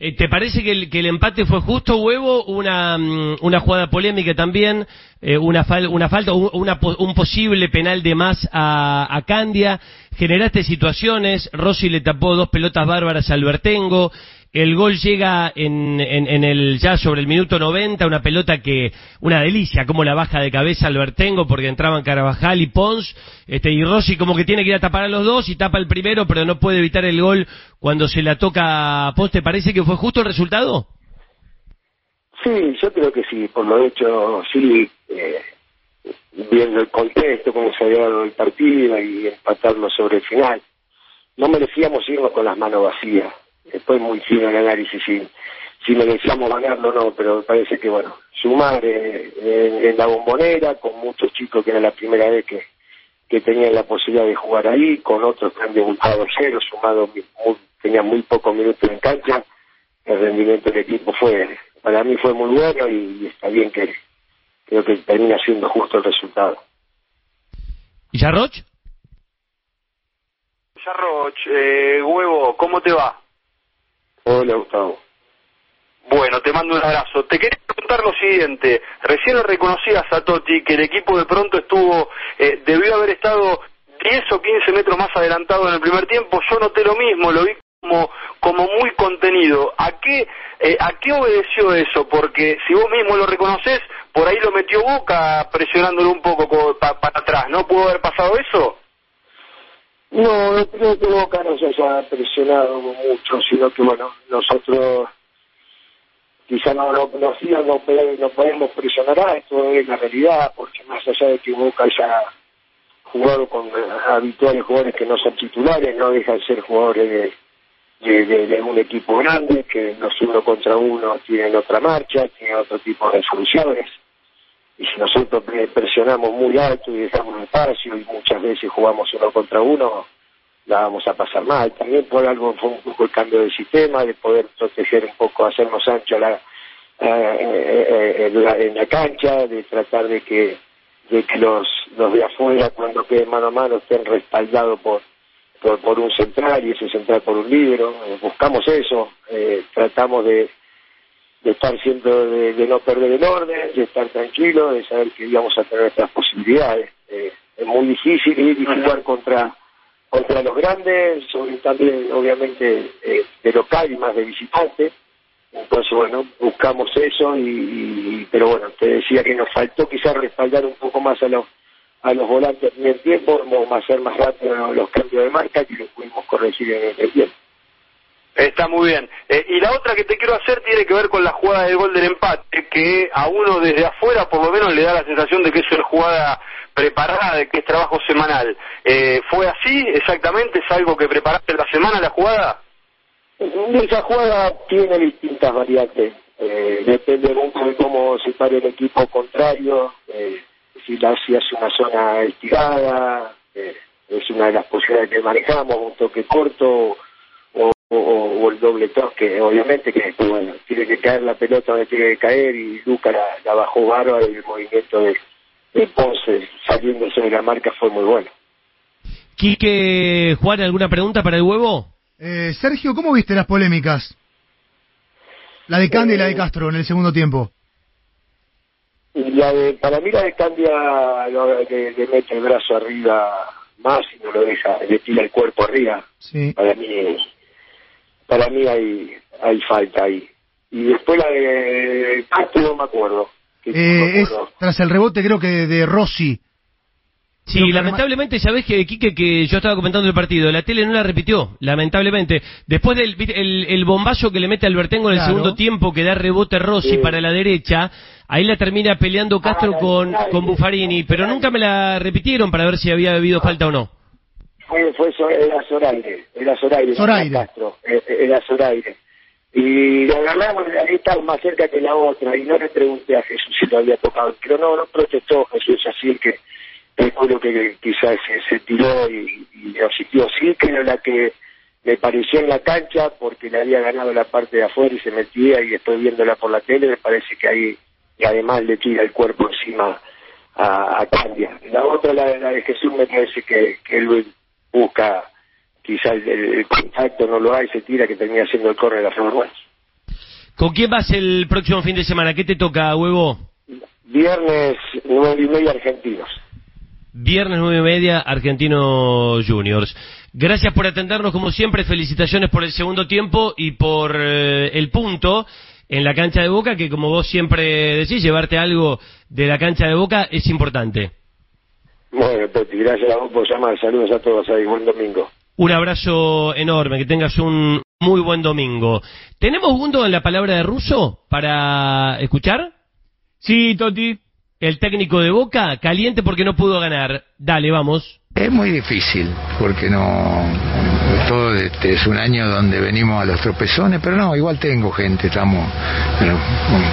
Eh, 0.00 0.14
¿Te 0.14 0.28
parece 0.28 0.62
que 0.62 0.70
el, 0.70 1.06
empate 1.06 1.44
fue 1.44 1.60
justo, 1.60 1.96
Huevo? 1.96 2.44
Una, 2.44 2.96
mm, 2.96 3.38
una 3.40 3.58
jugada 3.58 3.90
polémica 3.90 4.32
también, 4.32 4.86
eh, 5.20 5.36
una, 5.36 5.66
una 5.90 6.08
falta, 6.08 6.32
un 6.32 7.14
posible 7.14 7.68
penal 7.68 8.00
de 8.04 8.14
más 8.14 8.48
a, 8.52 9.08
a 9.10 9.22
Candia. 9.22 9.80
Generaste 10.16 10.62
situaciones, 10.62 11.50
Rossi 11.52 11.88
le 11.88 12.00
tapó 12.00 12.36
dos 12.36 12.48
pelotas 12.48 12.86
bárbaras 12.86 13.28
a 13.28 13.34
Albertengo, 13.34 14.12
el 14.52 14.76
gol 14.76 14.96
llega 14.96 15.52
en, 15.54 16.00
en, 16.00 16.42
el 16.42 16.78
ya 16.78 16.96
sobre 16.96 17.20
el 17.20 17.26
minuto 17.26 17.58
90, 17.58 18.06
una 18.06 18.22
pelota 18.22 18.62
que, 18.62 18.92
una 19.20 19.42
delicia, 19.42 19.84
como 19.84 20.04
la 20.04 20.14
baja 20.14 20.40
de 20.40 20.50
cabeza 20.50 20.86
Albertengo, 20.86 21.46
porque 21.46 21.68
entraban 21.68 22.02
Carabajal 22.02 22.62
y 22.62 22.68
Pons, 22.68 23.14
este, 23.46 23.70
y 23.70 23.84
Rossi 23.84 24.16
como 24.16 24.34
que 24.34 24.44
tiene 24.44 24.62
que 24.64 24.70
ir 24.70 24.76
a 24.76 24.80
tapar 24.80 25.04
a 25.04 25.08
los 25.08 25.24
dos 25.24 25.48
y 25.50 25.56
tapa 25.56 25.78
el 25.78 25.86
primero, 25.86 26.26
pero 26.26 26.46
no 26.46 26.58
puede 26.58 26.78
evitar 26.78 27.04
el 27.04 27.20
gol 27.20 27.46
cuando 27.78 28.08
se 28.08 28.22
la 28.22 28.38
toca 28.38 29.08
a 29.08 29.14
Pons. 29.14 29.32
¿Te 29.32 29.42
parece 29.42 29.74
que 29.74 29.82
fue 29.82 29.96
justo 29.96 30.20
el 30.20 30.26
resultado? 30.26 30.86
Sí, 32.42 32.76
yo 32.80 32.92
creo 32.92 33.12
que 33.12 33.24
sí, 33.24 33.48
por 33.48 33.66
lo 33.66 33.84
hecho, 33.84 34.42
sí, 34.50 34.88
eh, 35.08 35.42
viendo 36.50 36.80
el 36.80 36.88
contexto, 36.88 37.52
cómo 37.52 37.70
se 37.74 37.84
había 37.84 38.00
dado 38.00 38.24
el 38.24 38.30
partido 38.30 38.98
y 38.98 39.26
empatarlo 39.26 39.90
sobre 39.90 40.16
el 40.16 40.22
final. 40.22 40.62
No 41.36 41.48
merecíamos 41.48 42.08
irnos 42.08 42.32
con 42.32 42.46
las 42.46 42.56
manos 42.56 42.84
vacías 42.84 43.32
después 43.72 44.00
muy 44.00 44.20
fino 44.20 44.48
el 44.48 44.56
análisis 44.56 45.02
si, 45.04 45.26
si 45.84 45.94
merecíamos 45.94 46.48
ganarlo 46.48 46.88
o 46.88 46.92
no, 46.92 47.14
pero 47.14 47.36
me 47.36 47.42
parece 47.42 47.78
que, 47.78 47.88
bueno, 47.88 48.14
sumar 48.32 48.84
eh, 48.84 49.32
en, 49.88 49.96
la 49.96 50.06
bombonera, 50.06 50.74
con 50.76 50.98
muchos 50.98 51.32
chicos 51.32 51.64
que 51.64 51.70
era 51.70 51.80
la 51.80 51.90
primera 51.90 52.28
vez 52.30 52.44
que, 52.44 52.62
que 53.28 53.40
tenían 53.40 53.74
la 53.74 53.84
posibilidad 53.84 54.26
de 54.26 54.34
jugar 54.34 54.68
ahí, 54.68 54.98
con 54.98 55.22
otros 55.24 55.52
que 55.52 55.62
han 55.62 55.74
debutado 55.74 56.26
cero, 56.38 56.58
sumado, 56.68 57.08
tenían 57.82 58.06
muy 58.06 58.22
pocos 58.22 58.54
minutos 58.54 58.88
en 58.90 58.98
cancha, 58.98 59.44
el 60.04 60.20
rendimiento 60.20 60.70
del 60.70 60.80
equipo 60.80 61.12
fue, 61.12 61.58
para 61.82 62.02
mí 62.02 62.16
fue 62.16 62.32
muy 62.32 62.54
bueno 62.54 62.88
y, 62.88 63.26
está 63.26 63.48
bien 63.48 63.70
que, 63.70 63.94
creo 64.66 64.84
que 64.84 64.96
termina 64.98 65.38
siendo 65.44 65.68
justo 65.68 65.98
el 65.98 66.04
resultado. 66.04 66.56
¿Y? 68.12 68.18
Yarroch, 70.84 71.36
eh, 71.46 72.02
huevo, 72.02 72.56
¿cómo 72.56 72.80
te 72.80 72.92
va? 72.92 73.20
Hola, 74.30 74.56
Gustavo. 74.56 74.98
Bueno, 76.10 76.40
te 76.42 76.52
mando 76.52 76.74
un 76.76 76.82
abrazo. 76.84 77.24
Te 77.24 77.38
quería 77.38 77.58
preguntar 77.66 78.04
lo 78.04 78.12
siguiente. 78.12 78.82
Recién 79.02 79.42
reconocías 79.42 80.04
a 80.10 80.22
Totti 80.22 80.62
que 80.64 80.74
el 80.74 80.80
equipo 80.80 81.16
de 81.18 81.24
pronto 81.24 81.58
estuvo, 81.58 82.10
eh, 82.38 82.62
debió 82.66 82.96
haber 82.96 83.10
estado 83.10 83.60
10 84.02 84.30
o 84.32 84.42
15 84.42 84.72
metros 84.72 84.98
más 84.98 85.08
adelantado 85.14 85.66
en 85.68 85.74
el 85.74 85.80
primer 85.80 86.06
tiempo. 86.06 86.40
Yo 86.50 86.58
noté 86.58 86.84
lo 86.84 86.94
mismo, 86.96 87.32
lo 87.32 87.44
vi 87.44 87.52
como, 87.80 88.10
como 88.40 88.64
muy 88.78 88.90
contenido. 88.96 89.72
¿A 89.78 89.92
qué, 89.98 90.28
eh, 90.60 90.76
¿A 90.78 90.92
qué 91.00 91.10
obedeció 91.12 91.72
eso? 91.74 92.06
Porque 92.06 92.58
si 92.66 92.74
vos 92.74 92.90
mismo 92.90 93.16
lo 93.16 93.24
reconoces, 93.26 93.80
por 94.12 94.28
ahí 94.28 94.36
lo 94.42 94.50
metió 94.50 94.82
Boca 94.82 95.48
presionándolo 95.50 96.10
un 96.10 96.20
poco 96.20 96.46
co- 96.48 96.78
pa- 96.78 97.00
para 97.00 97.20
atrás. 97.20 97.46
¿No 97.48 97.66
pudo 97.66 97.84
haber 97.88 98.02
pasado 98.02 98.36
eso? 98.38 98.78
No, 100.10 100.52
no 100.52 100.66
creo 100.66 100.98
que 100.98 101.06
Boca 101.06 101.42
nos 101.44 101.62
haya 101.62 102.08
presionado 102.08 102.80
mucho, 102.80 103.40
sino 103.48 103.70
que, 103.70 103.82
bueno, 103.82 104.10
nosotros 104.30 105.08
quizá 106.46 106.72
no, 106.72 106.92
no, 106.92 107.10
no, 107.18 107.34
no, 107.42 107.82
no 108.18 108.28
podemos 108.30 108.70
presionar 108.70 109.18
a 109.20 109.34
esto, 109.36 109.70
es 109.70 109.86
la 109.86 109.96
realidad, 109.96 110.52
porque 110.56 110.82
más 110.84 111.06
allá 111.06 111.28
de 111.28 111.38
que 111.40 111.52
Boca 111.52 111.84
haya 111.84 112.22
jugado 113.04 113.46
con 113.48 113.70
habituales 114.08 114.64
jugadores 114.64 114.94
que 114.94 115.06
no 115.06 115.16
son 115.18 115.36
titulares, 115.36 115.94
no 115.96 116.10
dejan 116.10 116.38
de 116.38 116.44
ser 116.44 116.60
jugadores 116.60 117.32
de, 118.00 118.16
de, 118.26 118.46
de- 118.46 118.62
un 118.62 118.78
equipo 118.78 119.18
grande, 119.18 119.64
que 119.64 119.94
los 119.98 120.20
uno 120.22 120.42
contra 120.42 120.76
uno 120.76 121.18
tienen 121.26 121.54
otra 121.56 121.80
marcha, 121.80 122.28
tienen 122.28 122.56
otro 122.56 122.78
tipo 122.78 123.10
de 123.10 123.22
soluciones. 123.22 123.90
Y 124.78 124.86
si 124.86 124.98
nosotros 124.98 125.42
pre- 125.42 125.66
presionamos 125.68 126.30
muy 126.32 126.56
alto 126.56 126.90
y 126.92 126.98
dejamos 126.98 127.42
espacio 127.42 127.96
y 127.96 128.04
muchas 128.04 128.40
veces 128.40 128.70
jugamos 128.70 129.12
uno 129.12 129.30
contra 129.32 129.60
uno, 129.60 130.06
la 130.66 130.82
vamos 130.82 131.06
a 131.08 131.14
pasar 131.14 131.44
mal. 131.44 131.72
También 131.72 132.04
por 132.04 132.26
algo 132.26 132.54
fue 132.54 132.70
un 132.70 132.80
poco 132.82 133.04
el 133.04 133.10
cambio 133.10 133.40
del 133.40 133.52
sistema, 133.52 134.04
de 134.04 134.14
poder 134.14 134.46
proteger 134.56 135.04
un 135.06 135.16
poco, 135.16 135.46
hacernos 135.46 135.86
ancho 135.88 136.18
la, 136.18 136.32
eh, 136.32 136.38
eh, 137.00 137.86
eh, 137.88 138.26
en, 138.26 138.44
la, 138.44 138.56
en 138.56 138.74
la 138.74 138.86
cancha, 138.86 139.46
de 139.46 139.62
tratar 139.64 140.06
de 140.08 140.20
que 140.22 140.56
de 141.10 141.22
que 141.22 141.38
los, 141.38 141.66
los 141.96 142.12
de 142.12 142.22
afuera 142.22 142.68
cuando 142.68 143.02
queden 143.06 143.30
mano 143.30 143.46
a 143.46 143.50
mano 143.50 143.76
estén 143.76 144.04
respaldados 144.04 144.78
por, 144.80 145.00
por, 145.80 145.98
un 145.98 146.10
central 146.10 146.66
y 146.66 146.72
ese 146.72 146.86
central 146.90 147.22
por 147.22 147.34
un 147.34 147.48
libro. 147.48 147.94
Buscamos 148.20 148.68
eso, 148.68 149.08
tratamos 149.72 150.26
de, 150.26 150.50
de 151.42 151.50
estar 151.52 151.78
siempre, 151.80 152.10
de, 152.12 152.52
de 152.54 152.66
no 152.66 152.78
perder 152.80 153.12
el 153.12 153.24
orden, 153.24 153.70
de 153.74 153.82
estar 153.84 154.08
tranquilo, 154.08 154.72
de 154.72 154.84
saber 154.84 155.10
que 155.12 155.26
íbamos 155.26 155.56
a 155.58 155.64
tener 155.64 155.82
nuestras 155.84 156.10
posibilidades. 156.10 156.90
Eh, 157.08 157.32
es 157.56 157.66
muy 157.66 157.86
difícil 157.86 158.38
ir 158.38 158.60
y 158.60 158.64
jugar 158.64 159.02
contra 159.02 159.54
contra 160.10 160.42
los 160.42 160.56
grandes, 160.56 161.24
sobre 161.30 161.56
también 161.58 162.08
obviamente 162.12 162.90
eh, 163.02 163.24
de 163.42 163.52
local 163.52 163.92
y 163.92 163.96
más 163.98 164.16
de 164.16 164.24
visitante. 164.24 164.90
Entonces, 165.52 165.90
bueno, 165.92 166.26
buscamos 166.40 166.90
eso, 166.96 167.36
y, 167.36 167.42
y- 167.42 168.28
pero 168.30 168.48
bueno, 168.48 168.70
te 168.78 168.86
decía 168.88 169.22
que 169.22 169.34
nos 169.34 169.52
faltó 169.52 169.86
quizás 169.88 170.14
respaldar 170.14 170.64
un 170.64 170.74
poco 170.74 171.00
más 171.00 171.22
a 171.22 171.28
los 171.28 171.44
a 172.02 172.14
los 172.14 172.28
volantes 172.28 172.72
en 172.78 172.86
el 172.86 173.00
tiempo, 173.00 173.38
vamos 173.44 173.72
a 173.72 173.76
hacer 173.76 174.00
más 174.00 174.16
rápido 174.16 174.72
los 174.72 174.88
cambios 174.90 175.24
de 175.24 175.30
marca 175.30 175.64
que 175.64 175.74
los 175.74 175.88
pudimos 175.88 176.24
corregir 176.26 176.72
en 176.72 176.94
el 176.96 177.10
tiempo. 177.12 177.34
Está 178.38 178.68
muy 178.68 178.90
bien. 178.90 179.10
Eh, 179.28 179.44
y 179.48 179.58
la 179.58 179.72
otra 179.72 179.96
que 179.96 180.04
te 180.04 180.16
quiero 180.16 180.36
hacer 180.36 180.60
tiene 180.60 180.86
que 180.86 180.94
ver 180.94 181.08
con 181.08 181.24
la 181.24 181.32
jugada 181.32 181.64
del 181.64 181.76
gol 181.76 181.92
del 181.92 182.04
empate, 182.04 182.68
que 182.70 183.10
a 183.12 183.26
uno 183.26 183.58
desde 183.58 183.84
afuera 183.84 184.28
por 184.28 184.44
lo 184.44 184.52
menos 184.52 184.72
le 184.72 184.82
da 184.82 184.94
la 184.94 185.04
sensación 185.04 185.42
de 185.42 185.50
que 185.50 185.58
es 185.58 185.72
una 185.72 185.82
jugada 185.82 186.40
preparada, 186.72 187.36
de 187.36 187.48
que 187.48 187.58
es 187.58 187.64
trabajo 187.64 187.98
semanal. 188.06 188.56
Eh, 188.84 189.20
¿Fue 189.28 189.48
así 189.48 189.84
exactamente? 189.88 190.60
¿Es 190.60 190.70
algo 190.70 190.96
que 190.96 191.08
preparaste 191.08 191.52
la 191.54 191.66
semana 191.68 192.00
la 192.00 192.10
jugada? 192.10 192.62
Esa 193.40 194.02
jugada 194.02 194.54
tiene 194.68 194.98
distintas 194.98 195.52
variantes. 195.52 196.12
Eh, 196.38 196.84
depende 196.86 197.34
mucho 197.34 197.58
de 197.64 197.74
cómo 197.74 198.16
se 198.20 198.30
pare 198.34 198.58
el 198.58 198.66
equipo 198.66 199.04
contrario, 199.08 199.94
eh, 200.06 200.44
si 200.86 200.96
la 200.98 201.12
si 201.26 201.34
hace 201.34 201.56
una 201.56 201.70
zona 201.70 202.22
estirada, 202.22 203.34
eh, 203.52 203.74
es 204.08 204.30
una 204.30 204.46
de 204.46 204.52
las 204.52 204.66
posibilidades 204.66 205.10
que 205.10 205.20
manejamos, 205.20 205.76
un 205.76 205.96
toque 205.96 206.22
corto 206.22 206.96
o, 207.90 207.96
o- 207.96 208.40
o 208.44 208.50
el 208.50 208.60
doble 208.60 208.88
toque, 208.88 209.40
obviamente 209.40 209.92
que 209.92 210.14
bueno, 210.18 210.54
tiene 210.66 210.86
que 210.86 210.98
caer 210.98 211.22
la 211.22 211.34
pelota 211.34 211.72
donde 211.72 211.86
tiene 211.86 212.04
que 212.10 212.16
caer 212.18 212.54
y 212.54 212.82
Luca 212.84 213.10
la, 213.12 213.24
la 213.44 213.54
bajó 213.54 213.86
bárbaro 213.86 214.30
y 214.30 214.34
el 214.36 214.44
movimiento 214.44 215.00
de, 215.00 215.16
de 215.74 215.86
Ponce 215.88 216.48
saliéndose 216.66 217.20
de 217.20 217.30
la 217.30 217.42
marca 217.42 217.72
fue 217.78 217.88
muy 217.90 218.04
bueno. 218.04 218.28
Quique, 219.36 220.36
Juan, 220.40 220.60
¿alguna 220.60 220.88
pregunta 220.88 221.22
para 221.22 221.36
el 221.36 221.42
huevo? 221.42 221.86
Eh, 222.18 222.52
Sergio, 222.60 222.94
¿cómo 222.94 223.12
viste 223.12 223.34
las 223.34 223.46
polémicas? 223.46 224.14
La 225.68 225.78
de 225.78 225.88
Cande 225.90 226.14
y 226.14 226.18
la 226.18 226.26
de 226.26 226.34
Castro 226.34 226.68
en 226.70 226.76
el 226.76 226.84
segundo 226.84 227.12
tiempo. 227.12 227.50
La 229.14 229.52
de, 229.52 229.74
para 229.74 230.00
mí 230.00 230.10
la 230.10 230.22
de 230.22 230.32
cambia, 230.34 231.28
lo- 231.28 231.60
le, 231.62 231.92
le 231.92 232.06
mete 232.06 232.34
el 232.36 232.40
brazo 232.42 232.76
arriba 232.76 233.32
más 233.78 234.00
y 234.14 234.22
no 234.24 234.32
lo 234.32 234.44
deja, 234.44 234.78
le 234.88 234.98
tira 235.00 235.22
el 235.22 235.30
cuerpo 235.30 235.64
arriba. 235.64 236.04
Sí. 236.18 236.52
Para 236.52 236.74
mí, 236.74 236.86
para 238.28 238.48
mí 238.50 238.64
hay, 238.66 239.10
hay 239.42 239.60
falta 239.62 240.04
ahí. 240.04 240.28
Y 240.70 240.82
después 240.84 241.18
la 241.18 241.28
de 241.30 242.24
Castro 242.28 242.62
no 242.62 242.76
me 242.76 242.84
acuerdo. 242.84 243.28
Que 243.64 243.70
no 243.70 243.76
me 243.76 243.82
Eh, 243.82 244.20
es 244.20 244.28
acuerdo. 244.28 244.50
tras 244.60 244.78
el 244.80 244.90
rebote 244.90 245.24
creo 245.24 245.40
que 245.40 245.48
de 245.66 245.86
Rossi. 245.86 246.38
Sí, 247.46 247.72
lamentablemente, 247.72 248.38
sabés 248.38 248.66
que, 248.66 248.84
Quique, 248.84 249.14
que 249.14 249.46
yo 249.46 249.56
estaba 249.56 249.74
comentando 249.74 250.06
el 250.06 250.12
partido, 250.12 250.52
la 250.52 250.60
tele 250.60 250.84
no 250.84 250.92
la 250.92 251.02
repitió, 251.02 251.56
lamentablemente. 251.60 252.42
Después 252.66 252.98
del 252.98 253.16
el, 253.34 253.64
el 253.70 253.84
bombazo 253.86 254.30
que 254.30 254.38
le 254.38 254.48
mete 254.48 254.66
Albertengo 254.66 255.08
en 255.08 255.14
el 255.14 255.20
Claro. 255.20 255.32
segundo 255.32 255.54
tiempo, 255.54 255.94
que 255.94 256.04
da 256.04 256.14
rebote 256.14 256.58
Rossi 256.58 256.90
Sí. 256.90 256.98
para 256.98 257.22
la 257.22 257.32
derecha, 257.32 257.90
ahí 258.28 258.44
la 258.44 258.58
termina 258.58 258.98
peleando 258.98 259.40
Castro 259.40 259.72
Ah, 259.76 259.78
con, 259.80 260.12
con. 260.30 260.44
Buffarini, 260.44 261.04
pero 261.04 261.26
nunca 261.26 261.50
me 261.50 261.58
la 261.58 261.98
repitieron 261.98 262.50
para 262.50 262.66
ver 262.66 262.76
si 262.76 262.90
había 262.90 263.14
habido 263.14 263.40
falta 263.40 263.66
o 263.68 263.72
no. 263.72 263.88
Fue, 264.68 264.92
fue 264.92 265.10
era 265.30 265.62
Zoraire, 265.62 266.26
era 266.34 266.54
Zoraire, 266.56 266.94
Zoraire. 266.94 267.28
era 267.30 267.46
Castro, 267.46 267.76
eh, 267.84 268.02
era 268.06 268.40
Zoraire. 268.42 268.96
Y 269.54 270.04
la 270.06 270.18
agarramos, 270.18 270.64
ahí 270.68 270.96
estaba 270.96 271.22
más 271.22 271.40
cerca 271.40 271.66
que 271.68 271.80
la 271.80 271.94
otra, 271.96 272.36
y 272.36 272.42
no 272.44 272.58
le 272.58 272.68
pregunté 272.68 273.16
a 273.16 273.22
Jesús 273.22 273.56
si 273.58 273.66
lo 273.66 273.78
había 273.78 273.96
tocado, 273.96 274.36
pero 274.42 274.58
no, 274.58 274.76
no 274.76 274.84
protestó 274.86 275.46
Jesús, 275.46 275.82
así 275.86 276.14
que 276.18 276.38
recuerdo 276.98 277.40
que 277.40 277.76
quizás 277.80 278.18
se, 278.26 278.42
se 278.48 278.60
tiró 278.60 279.08
y, 279.10 279.46
y 279.54 279.78
lo 279.78 279.86
asistió. 279.86 280.26
Sí, 280.38 280.54
creo 280.58 280.82
la 280.82 280.98
que 280.98 281.32
me 281.84 281.96
pareció 281.96 282.40
en 282.40 282.50
la 282.50 282.58
cancha, 282.58 283.08
porque 283.18 283.48
le 283.48 283.62
había 283.62 283.80
ganado 283.80 284.12
la 284.12 284.24
parte 284.24 284.58
de 284.58 284.64
afuera 284.64 284.94
y 284.94 285.00
se 285.00 285.10
metía, 285.10 285.62
y 285.62 285.70
después 285.70 285.98
viéndola 285.98 286.36
por 286.36 286.50
la 286.50 286.60
tele, 286.60 286.88
me 286.88 286.96
parece 286.98 287.34
que 287.36 287.48
ahí, 287.48 287.78
y 288.18 288.24
además 288.26 288.62
le 288.64 288.76
tira 288.76 289.02
el 289.02 289.12
cuerpo 289.12 289.48
encima 289.48 289.98
a, 290.56 291.00
a 291.00 291.06
Candia. 291.06 291.58
La 291.72 291.86
otra, 291.86 292.12
la, 292.12 292.36
la 292.36 292.50
de 292.50 292.60
Jesús, 292.62 292.92
me 292.92 293.06
parece 293.06 293.40
que, 293.42 293.78
que 293.82 293.96
él 293.96 294.26
busca, 294.72 295.24
quizás 295.82 296.14
el, 296.14 296.58
el 296.58 296.66
contacto 296.66 297.26
no 297.26 297.38
lo 297.38 297.54
hay, 297.54 297.68
se 297.68 297.82
tira, 297.82 298.06
que 298.06 298.16
termina 298.16 298.44
haciendo 298.44 298.70
el 298.70 298.76
corre 298.76 299.02
de 299.02 299.10
la 299.10 299.30
buena. 299.30 299.52
¿Con 300.56 300.70
quién 300.70 300.90
vas 300.90 301.10
el 301.10 301.46
próximo 301.48 301.82
fin 301.82 301.94
de 301.94 302.04
semana? 302.04 302.34
¿Qué 302.34 302.44
te 302.44 302.56
toca, 302.56 302.94
huevo? 302.96 303.38
Viernes, 304.04 304.76
nueve 305.04 305.42
y 305.42 305.48
media 305.48 305.70
argentinos. 305.70 306.28
Viernes 307.12 307.58
nueve 307.58 307.78
y 307.78 307.82
media, 307.82 308.20
Argentino 308.20 309.38
Juniors. 309.46 309.94
Gracias 310.32 310.72
por 310.72 310.86
atendernos 310.86 311.32
como 311.32 311.50
siempre, 311.50 311.84
felicitaciones 311.84 312.50
por 312.50 312.64
el 312.64 312.72
segundo 312.72 313.06
tiempo 313.06 313.54
y 313.56 313.72
por 313.72 314.16
eh, 314.18 314.70
el 314.74 314.90
punto 314.90 315.46
en 315.88 316.04
la 316.04 316.14
cancha 316.14 316.42
de 316.42 316.48
Boca, 316.48 316.76
que 316.76 316.88
como 316.88 317.08
vos 317.08 317.28
siempre 317.28 317.96
decís, 317.96 318.22
llevarte 318.22 318.58
algo 318.58 319.00
de 319.28 319.46
la 319.46 319.58
cancha 319.58 319.86
de 319.86 319.94
Boca 319.94 320.28
es 320.30 320.46
importante. 320.48 321.12
Bueno, 322.10 322.48
Peti, 322.48 322.78
gracias 322.78 323.10
a 323.10 323.16
vos 323.16 323.32
por 323.32 323.48
llamar. 323.48 323.78
Saludos 323.80 324.10
a 324.12 324.18
todos 324.18 324.48
ahí. 324.48 324.64
Buen 324.64 324.84
domingo. 324.84 325.28
Un 325.56 325.72
abrazo 325.72 326.54
enorme, 326.54 326.98
que 326.98 327.04
tengas 327.04 327.38
un 327.38 327.82
muy 328.00 328.20
buen 328.20 328.42
domingo. 328.42 329.02
¿Tenemos 329.38 329.72
Gundo 329.72 330.06
en 330.06 330.12
la 330.12 330.22
palabra 330.22 330.54
de 330.54 330.62
Russo 330.62 331.20
para 331.28 332.18
escuchar? 332.20 332.72
Sí, 333.38 333.76
Toti. 333.76 334.18
El 334.60 334.80
técnico 334.80 335.20
de 335.20 335.30
Boca, 335.30 335.76
caliente 335.76 336.22
porque 336.24 336.44
no 336.44 336.56
pudo 336.56 336.80
ganar. 336.80 337.22
Dale, 337.38 337.70
vamos. 337.70 338.20
Es 338.34 338.50
muy 338.50 338.70
difícil, 338.70 339.28
porque 339.58 339.88
no 339.88 340.44
todo 341.28 341.54
este, 341.54 341.92
es 341.92 342.06
un 342.06 342.16
año 342.16 342.48
donde 342.48 342.80
venimos 342.80 343.22
a 343.22 343.26
los 343.26 343.38
tropezones, 343.40 344.00
pero 344.02 344.16
no, 344.16 344.34
igual 344.34 344.58
tengo 344.58 344.90
gente, 344.90 345.26
estamos 345.26 345.68
bueno, 346.18 346.38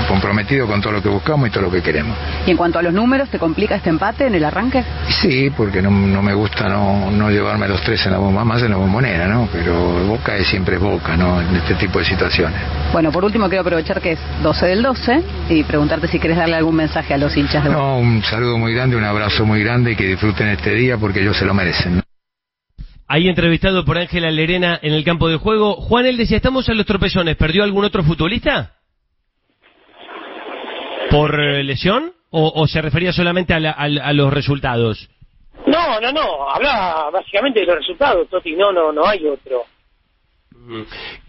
comprometidos 0.10 0.70
con 0.70 0.82
todo 0.82 0.94
lo 0.94 1.01
que 1.01 1.08
buscamos 1.08 1.48
y 1.48 1.51
todo 1.51 1.63
lo 1.63 1.72
que 1.72 1.82
queremos. 1.82 2.18
Y 2.46 2.51
en 2.51 2.58
cuanto 2.58 2.77
a 2.77 2.82
los 2.82 2.94
números, 2.94 3.30
¿te 3.30 3.39
complica 3.39 3.75
este 3.75 3.89
empate 3.89 4.27
en 4.27 4.36
el 4.36 4.44
arranque? 4.44 4.84
Sí, 5.08 5.50
porque 5.56 5.82
no, 5.82 5.89
no 5.89 6.22
me 6.22 6.34
gusta 6.34 6.68
no, 6.68 7.10
no 7.12 7.32
llevarme 7.32 7.68
los 7.70 7.82
tres 7.82 8.06
en 8.06 8.12
la 8.12 8.18
bomba, 8.18 8.44
más 8.44 8.62
en 8.62 8.72
la 8.72 8.77
bombonera, 8.77 9.27
¿no? 9.27 9.48
Pero 9.51 10.06
Boca 10.06 10.36
es 10.36 10.48
siempre 10.48 10.77
Boca, 10.77 11.15
¿no? 11.15 11.39
En 11.39 11.56
este 11.56 11.75
tipo 11.75 12.00
de 12.00 12.06
situaciones. 12.06 12.60
Bueno, 12.92 13.13
por 13.13 13.24
último 13.24 13.48
quiero 13.48 13.62
aprovechar 13.62 14.01
que 14.01 14.13
es 14.13 14.20
12 14.44 14.65
del 14.65 14.84
12 14.84 15.24
y 15.50 15.63
preguntarte 15.63 16.10
si 16.10 16.20
quieres 16.20 16.38
darle 16.38 16.58
algún 16.58 16.75
mensaje 16.75 17.13
a 17.13 17.18
los 17.18 17.36
hinchas 17.38 17.63
de 17.63 17.70
Boca. 17.70 17.82
No, 17.82 18.00
un 18.00 18.22
saludo 18.22 18.58
muy 18.58 18.74
grande, 18.74 18.98
un 18.98 19.06
abrazo 19.06 19.46
muy 19.46 19.63
grande 19.63 19.94
y 19.94 19.96
que 19.96 20.06
disfruten 20.08 20.50
este 20.50 20.72
día 20.72 20.98
porque 20.98 21.22
ellos 21.22 21.38
se 21.38 21.46
lo 21.46 21.54
merecen. 21.54 22.05
Ahí 23.08 23.28
entrevistado 23.28 23.86
por 23.86 23.98
Ángela 23.98 24.32
Lerena 24.32 24.80
en 24.82 24.94
el 24.94 25.04
campo 25.04 25.28
de 25.30 25.38
juego. 25.38 25.76
Juan, 25.76 26.06
él 26.08 26.18
decía, 26.18 26.38
estamos 26.38 26.68
en 26.70 26.78
los 26.78 26.86
tropezones. 26.88 27.36
¿Perdió 27.38 27.64
algún 27.64 27.86
otro 27.86 28.04
futbolista? 28.04 28.74
¿Por 31.12 31.40
eh, 31.40 31.64
lesión? 31.64 32.12
¿O, 32.32 32.52
o 32.56 32.68
se 32.68 32.82
refería 32.82 33.14
solamente 33.14 33.54
a, 33.54 33.60
la- 33.60 33.72
a- 33.72 33.84
a 33.86 34.14
los 34.14 34.34
resultados? 34.34 35.10
No, 35.68 36.00
no, 36.02 36.12
no, 36.12 36.50
habla 36.50 37.10
básicamente 37.14 37.62
de 37.62 37.66
los 37.68 37.76
resultados, 37.78 38.28
Toti, 38.30 38.56
no, 38.56 38.72
no, 38.72 38.92
no 38.92 39.06
hay 39.06 39.26
otro. 39.26 39.64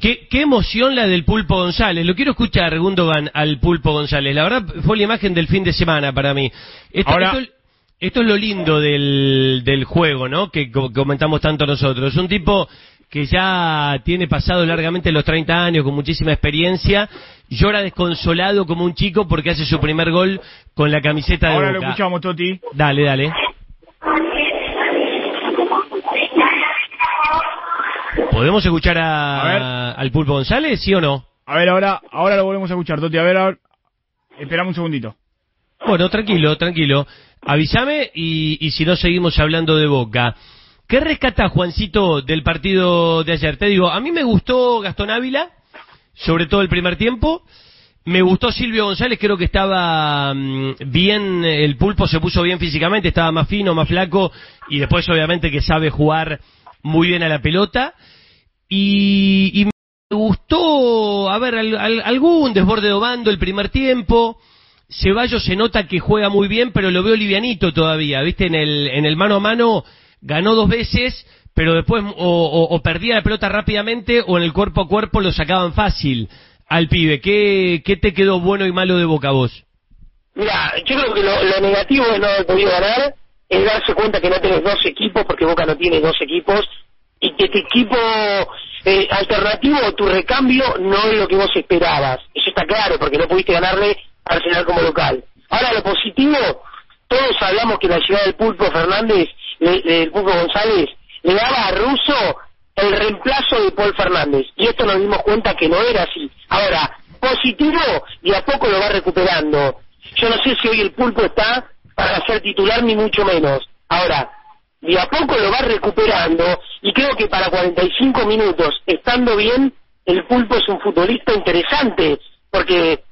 ¿Qué, 0.00 0.26
qué 0.28 0.40
emoción 0.42 0.95
la 0.97 1.06
del 1.06 1.25
Pulpo 1.25 1.56
González. 1.56 2.04
Lo 2.06 2.14
quiero 2.14 2.30
escuchar, 2.33 2.76
Gundogan, 2.78 3.30
al 3.35 3.61
Pulpo 3.61 3.92
González. 3.92 4.35
La 4.35 4.42
verdad 4.45 4.62
fue 4.85 4.97
la 4.97 5.02
imagen 5.04 5.35
del 5.35 5.47
fin 5.47 5.62
de 5.62 5.73
semana 5.75 6.12
para 6.12 6.33
mí. 6.35 6.50
Esto, 6.90 7.11
Ahora- 7.11 7.33
esto- 7.38 7.52
esto 7.98 8.20
es 8.20 8.26
lo 8.26 8.36
lindo 8.36 8.80
del, 8.80 9.62
del 9.64 9.84
juego, 9.84 10.28
¿no? 10.28 10.50
Que 10.50 10.70
co- 10.70 10.92
comentamos 10.92 11.40
tanto 11.40 11.66
nosotros. 11.66 12.14
Un 12.16 12.28
tipo 12.28 12.68
que 13.08 13.24
ya 13.26 14.00
tiene 14.04 14.26
pasado 14.28 14.66
largamente 14.66 15.12
los 15.12 15.24
30 15.24 15.64
años, 15.64 15.84
con 15.84 15.94
muchísima 15.94 16.32
experiencia, 16.32 17.08
llora 17.48 17.80
desconsolado 17.82 18.66
como 18.66 18.84
un 18.84 18.94
chico 18.94 19.26
porque 19.28 19.50
hace 19.50 19.64
su 19.64 19.78
primer 19.80 20.10
gol 20.10 20.40
con 20.74 20.90
la 20.90 21.00
camiseta 21.00 21.48
de 21.48 21.54
Ahora 21.54 21.68
lo 21.72 21.74
Boca. 21.78 21.86
escuchamos, 21.88 22.20
Toti. 22.20 22.60
Dale, 22.72 23.02
dale. 23.04 23.32
¿Podemos 28.30 28.64
escuchar 28.64 28.98
a- 28.98 29.40
A 29.40 29.48
ver. 29.52 29.62
al 30.00 30.10
Pulpo 30.10 30.32
González, 30.34 30.80
sí 30.82 30.94
o 30.94 31.00
no? 31.00 31.24
A 31.46 31.56
ver, 31.56 31.68
ahora, 31.68 32.00
ahora 32.10 32.36
lo 32.36 32.44
volvemos 32.44 32.70
a 32.70 32.74
escuchar, 32.74 33.00
Toti. 33.00 33.16
A 33.18 33.22
ver, 33.22 33.36
ahora... 33.36 33.56
Esperamos 34.38 34.70
un 34.70 34.74
segundito. 34.74 35.14
Bueno, 35.86 36.08
tranquilo, 36.10 36.56
tranquilo. 36.58 37.06
Avísame 37.46 38.10
y, 38.14 38.58
y 38.60 38.70
si 38.72 38.84
no 38.84 38.96
seguimos 38.96 39.38
hablando 39.38 39.76
de 39.76 39.86
Boca. 39.86 40.34
¿Qué 40.88 41.00
rescata 41.00 41.48
Juancito 41.48 42.20
del 42.22 42.42
partido 42.42 43.22
de 43.24 43.32
ayer? 43.32 43.56
Te 43.56 43.66
digo, 43.66 43.88
a 43.90 44.00
mí 44.00 44.10
me 44.12 44.22
gustó 44.24 44.80
Gastón 44.80 45.10
Ávila, 45.10 45.50
sobre 46.14 46.46
todo 46.46 46.60
el 46.62 46.68
primer 46.68 46.96
tiempo. 46.96 47.42
Me 48.04 48.22
gustó 48.22 48.52
Silvio 48.52 48.84
González, 48.86 49.18
creo 49.20 49.36
que 49.36 49.44
estaba 49.46 50.32
mm, 50.34 50.74
bien, 50.86 51.44
el 51.44 51.76
pulpo 51.76 52.06
se 52.06 52.20
puso 52.20 52.42
bien 52.42 52.58
físicamente, 52.60 53.08
estaba 53.08 53.32
más 53.32 53.48
fino, 53.48 53.74
más 53.74 53.88
flaco, 53.88 54.30
y 54.68 54.78
después 54.78 55.08
obviamente 55.08 55.50
que 55.50 55.60
sabe 55.60 55.90
jugar 55.90 56.40
muy 56.82 57.08
bien 57.08 57.22
a 57.24 57.28
la 57.28 57.40
pelota. 57.42 57.94
Y, 58.68 59.50
y 59.54 59.64
me 59.64 59.70
gustó, 60.16 61.28
a 61.30 61.38
ver, 61.38 61.54
al- 61.56 62.00
algún 62.04 62.52
desborde 62.52 62.88
de 62.88 62.92
Obando 62.92 63.30
el 63.30 63.38
primer 63.38 63.68
tiempo. 63.70 64.38
Ceballos 64.88 65.44
se 65.44 65.56
nota 65.56 65.86
que 65.88 65.98
juega 65.98 66.28
muy 66.28 66.46
bien, 66.48 66.72
pero 66.72 66.90
lo 66.90 67.02
veo 67.02 67.16
livianito 67.16 67.72
todavía, 67.72 68.22
¿viste? 68.22 68.46
En 68.46 68.54
el, 68.54 68.88
en 68.88 69.04
el 69.04 69.16
mano 69.16 69.36
a 69.36 69.40
mano 69.40 69.84
ganó 70.20 70.54
dos 70.54 70.68
veces, 70.68 71.26
pero 71.54 71.74
después 71.74 72.04
o, 72.16 72.68
o- 72.70 72.82
perdía 72.82 73.16
la 73.16 73.22
pelota 73.22 73.48
rápidamente 73.48 74.22
o 74.26 74.36
en 74.38 74.44
el 74.44 74.52
cuerpo 74.52 74.82
a 74.82 74.88
cuerpo 74.88 75.20
lo 75.20 75.32
sacaban 75.32 75.72
fácil 75.72 76.28
al 76.68 76.88
pibe. 76.88 77.20
¿Qué, 77.20 77.82
qué 77.84 77.96
te 77.96 78.12
quedó 78.14 78.38
bueno 78.40 78.64
y 78.66 78.72
malo 78.72 78.96
de 78.96 79.04
boca 79.04 79.28
a 79.28 79.32
vos? 79.32 79.64
Mira, 80.34 80.74
yo 80.84 80.96
creo 81.00 81.14
que 81.14 81.22
lo, 81.22 81.60
negativo 81.60 82.04
de 82.06 82.18
no 82.18 82.26
haber 82.26 82.46
podido 82.46 82.70
ganar 82.70 83.14
es 83.48 83.64
darse 83.64 83.94
cuenta 83.94 84.20
que 84.20 84.28
no 84.30 84.40
tenés 84.40 84.62
dos 84.62 84.84
equipos, 84.84 85.24
porque 85.24 85.44
Boca 85.46 85.64
no 85.64 85.76
tiene 85.76 86.00
dos 86.00 86.16
equipos, 86.20 86.68
y 87.20 87.34
que 87.36 87.48
tu 87.48 87.58
equipo 87.58 87.96
eh, 88.84 89.08
alternativo 89.10 89.78
o 89.86 89.92
tu 89.94 90.06
recambio 90.06 90.64
no 90.80 91.04
es 91.10 91.18
lo 91.18 91.26
que 91.28 91.36
vos 91.36 91.48
esperabas. 91.54 92.18
Eso 92.34 92.50
está 92.50 92.64
claro, 92.66 92.96
porque 92.98 93.16
no 93.16 93.26
pudiste 93.28 93.52
ganarle 93.52 93.96
Arsenal 94.26 94.64
como 94.66 94.83
local. 94.83 95.25
Ahora, 95.50 95.73
lo 95.73 95.83
positivo, 95.83 96.62
todos 97.09 97.37
hablamos 97.40 97.78
que 97.78 97.88
la 97.88 97.99
llegada 97.99 98.25
del 98.25 98.35
Pulpo 98.35 98.64
Fernández, 98.71 99.28
le- 99.61 99.80
del 99.83 100.11
Pulpo 100.11 100.33
González, 100.33 100.88
le 101.23 101.35
daba 101.35 101.68
a 101.68 101.71
Russo 101.73 102.37
el 102.76 102.92
reemplazo 102.92 103.62
de 103.62 103.71
Paul 103.73 103.95
Fernández. 103.97 104.47
Y 104.56 104.66
esto 104.66 104.85
nos 104.85 104.99
dimos 105.00 105.18
cuenta 105.23 105.54
que 105.54 105.68
no 105.68 105.80
era 105.80 106.02
así. 106.02 106.30
Ahora, 106.49 106.99
positivo, 107.21 108.04
y 108.23 108.35
a 108.35 108.45
poco 108.45 108.66
lo 108.68 108.78
va 108.80 108.88
recuperando. 108.88 109.80
Yo 110.16 110.28
no 110.28 110.37
sé 110.42 110.56
si 110.61 110.68
hoy 110.68 110.80
el 110.80 110.92
pulpo 110.92 111.23
está 111.23 111.66
para 111.95 112.21
ser 112.26 112.40
titular 112.42 112.83
ni 112.83 112.95
mucho 112.95 113.25
menos. 113.25 113.66
Ahora, 113.88 114.30
de 114.80 114.99
a 115.00 115.06
poco 115.09 115.37
lo 115.37 115.50
va 115.50 115.59
recuperando 115.61 116.61
y 116.83 116.92
creo 116.92 117.16
que 117.16 117.26
para 117.28 117.49
45 117.49 118.26
minutos, 118.26 118.83
estando 118.87 119.37
bien, 119.37 119.73
el 120.04 120.25
pulpo 120.26 120.56
es 120.56 120.68
un 120.68 120.78
futbolista 120.80 121.33
interesante, 121.33 122.18
porque 122.50 123.02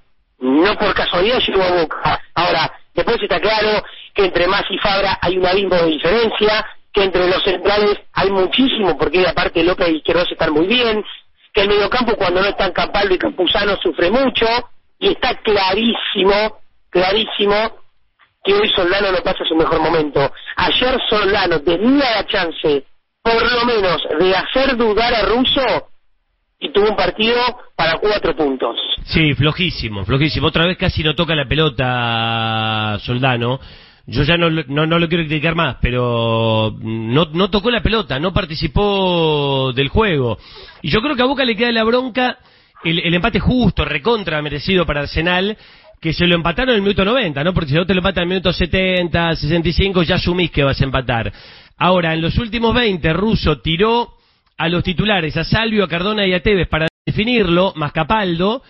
no 0.45 0.77
por 0.77 0.95
casualidad 0.95 1.41
llegó 1.41 1.63
a 1.63 1.81
Boca. 1.81 2.21
Ahora, 2.35 2.71
después 2.93 3.17
está 3.23 3.41
claro 3.41 3.83
que 4.15 4.27
entre 4.27 4.47
Más 4.47 4.65
y 4.69 4.79
Fabra 4.79 5.19
hay 5.23 5.39
un 5.39 5.47
abismo 5.47 5.75
de 5.77 5.87
diferencia, 5.87 6.67
que 6.93 7.03
entre 7.03 7.27
los 7.29 7.43
centrales 7.43 7.99
hay 8.13 8.31
muchísimo, 8.31 8.97
porque 8.99 9.27
aparte 9.27 9.65
López 9.65 9.89
y 9.89 9.97
Izquierdos 9.97 10.31
están 10.31 10.53
muy 10.53 10.67
bien, 10.67 11.03
que 11.53 11.63
el 11.63 11.69
mediocampo 11.69 12.15
cuando 12.17 12.43
no 12.43 12.49
están 12.49 12.73
Campaldo 12.73 13.15
y 13.15 13.19
Campuzano 13.19 13.77
sufre 13.83 14.11
mucho, 14.11 14.47
y 14.99 15.09
está 15.09 15.35
clarísimo, 15.37 16.61
clarísimo, 16.91 17.81
que 18.45 18.53
hoy 18.53 18.69
Soldano 18.77 19.13
no 19.13 19.19
pasa 19.19 19.45
su 19.49 19.57
mejor 19.57 19.81
momento. 19.81 20.31
Ayer 20.57 21.01
Soldano 21.09 21.61
tenía 21.63 22.17
la 22.17 22.27
chance, 22.27 22.85
por 23.23 23.51
lo 23.51 23.65
menos, 23.65 24.03
de 24.21 24.37
hacer 24.37 24.77
dudar 24.77 25.15
a 25.15 25.23
Russo 25.23 25.89
y 26.65 26.73
tuvo 26.73 26.89
un 26.89 26.97
partido 26.97 27.37
para 27.77 27.99
cuatro 27.99 28.35
puntos. 28.35 28.77
Sí, 29.05 29.35
flojísimo, 29.35 30.05
flojísimo. 30.05 30.47
Otra 30.47 30.67
vez 30.67 30.79
casi 30.79 31.03
no 31.03 31.15
toca 31.15 31.35
la 31.35 31.47
pelota 31.47 32.99
Soldano. 33.03 33.61
Yo 34.07 34.23
ya 34.23 34.39
no, 34.39 34.49
no, 34.51 34.87
no 34.87 34.99
lo 34.99 35.09
quiero 35.09 35.25
criticar 35.25 35.55
más, 35.55 35.77
pero 35.81 36.75
no, 36.81 37.27
no 37.33 37.51
tocó 37.51 37.71
la 37.71 37.83
pelota, 37.83 38.19
no 38.19 38.33
participó 38.33 39.73
del 39.75 39.89
juego. 39.89 40.39
Y 40.83 40.91
yo 40.91 41.01
creo 41.03 41.17
que 41.17 41.23
a 41.23 41.27
Boca 41.27 41.45
le 41.45 41.57
queda 41.57 41.73
la 41.73 41.85
bronca 41.85 42.39
el, 42.83 42.99
el 42.99 43.15
empate 43.15 43.41
justo, 43.41 43.85
recontra 43.85 44.43
merecido 44.43 44.87
para 44.87 45.01
Arsenal, 45.01 45.57
que 46.01 46.13
se 46.13 46.27
lo 46.27 46.35
empataron 46.35 46.71
en 46.71 46.77
el 46.77 46.83
minuto 46.83 47.05
90, 47.05 47.45
¿no? 47.45 47.55
Porque 47.55 47.71
si 47.71 47.77
no 47.77 47.87
te 47.87 47.95
lo 47.95 48.01
empatan 48.01 48.23
en 48.23 48.29
el 48.29 48.35
minuto 48.37 48.53
70, 48.53 49.37
65, 49.37 50.03
ya 50.03 50.17
asumís 50.17 50.51
que 50.51 50.65
vas 50.65 50.81
a 50.81 50.85
empatar. 50.85 51.33
Ahora, 51.77 52.15
en 52.15 52.23
los 52.23 52.37
últimos 52.39 52.75
20, 52.75 53.13
Russo 53.13 53.61
tiró 53.61 54.15
a 54.57 54.69
los 54.69 54.83
titulares, 54.85 55.37
a 55.37 55.45
Salvio, 55.45 55.85
a 55.85 55.89
Cardona 55.89 56.27
y 56.27 56.33
a 56.35 56.43
Tevez 56.43 56.69
para 56.69 56.87
definirlo, 57.07 57.73
más 57.77 57.93
Capaldo, 57.93 58.63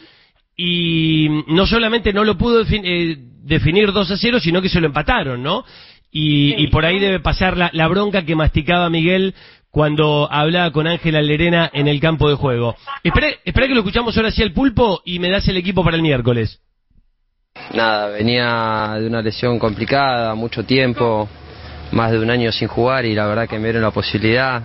y 0.57 1.29
no 1.49 1.67
solamente 1.67 2.13
no 2.13 2.25
lo 2.25 2.37
pudo 2.39 2.65
defin- 2.65 2.83
eh, 2.85 3.17
definir 3.43 3.93
2 3.93 4.11
a 4.11 4.17
0, 4.17 4.41
sino 4.41 4.63
que 4.63 4.69
se 4.69 4.81
lo 4.81 4.87
empataron, 4.87 5.43
¿no? 5.43 5.65
Y, 6.11 6.55
y 6.63 6.69
por 6.69 6.85
ahí 6.85 6.99
debe 7.01 7.19
pasar 7.21 7.57
la, 7.57 7.71
la 7.73 7.89
bronca 7.89 8.25
que 8.25 8.37
masticaba 8.37 8.89
Miguel 8.89 9.35
cuando 9.71 10.29
hablaba 10.31 10.71
con 10.71 10.87
Ángela 10.87 11.21
Lerena 11.21 11.69
en 11.73 11.89
el 11.89 11.99
campo 12.01 12.29
de 12.29 12.37
juego. 12.37 12.77
Espera, 13.03 13.27
espera 13.45 13.67
que 13.67 13.75
lo 13.75 13.81
escuchamos 13.81 14.17
ahora 14.17 14.31
sí 14.31 14.41
al 14.43 14.53
pulpo 14.53 15.03
y 15.05 15.19
me 15.19 15.29
das 15.31 15.49
el 15.49 15.57
equipo 15.57 15.83
para 15.83 15.97
el 15.97 16.03
miércoles. 16.03 16.61
Nada, 17.75 18.09
venía 18.09 18.95
de 19.01 19.07
una 19.09 19.21
lesión 19.23 19.59
complicada, 19.59 20.35
mucho 20.37 20.65
tiempo, 20.65 21.29
más 21.91 22.13
de 22.13 22.19
un 22.21 22.31
año 22.31 22.53
sin 22.53 22.69
jugar 22.69 23.05
y 23.05 23.15
la 23.15 23.27
verdad 23.27 23.49
que 23.49 23.57
me 23.59 23.65
dieron 23.65 23.83
la 23.83 23.91
posibilidad. 23.91 24.63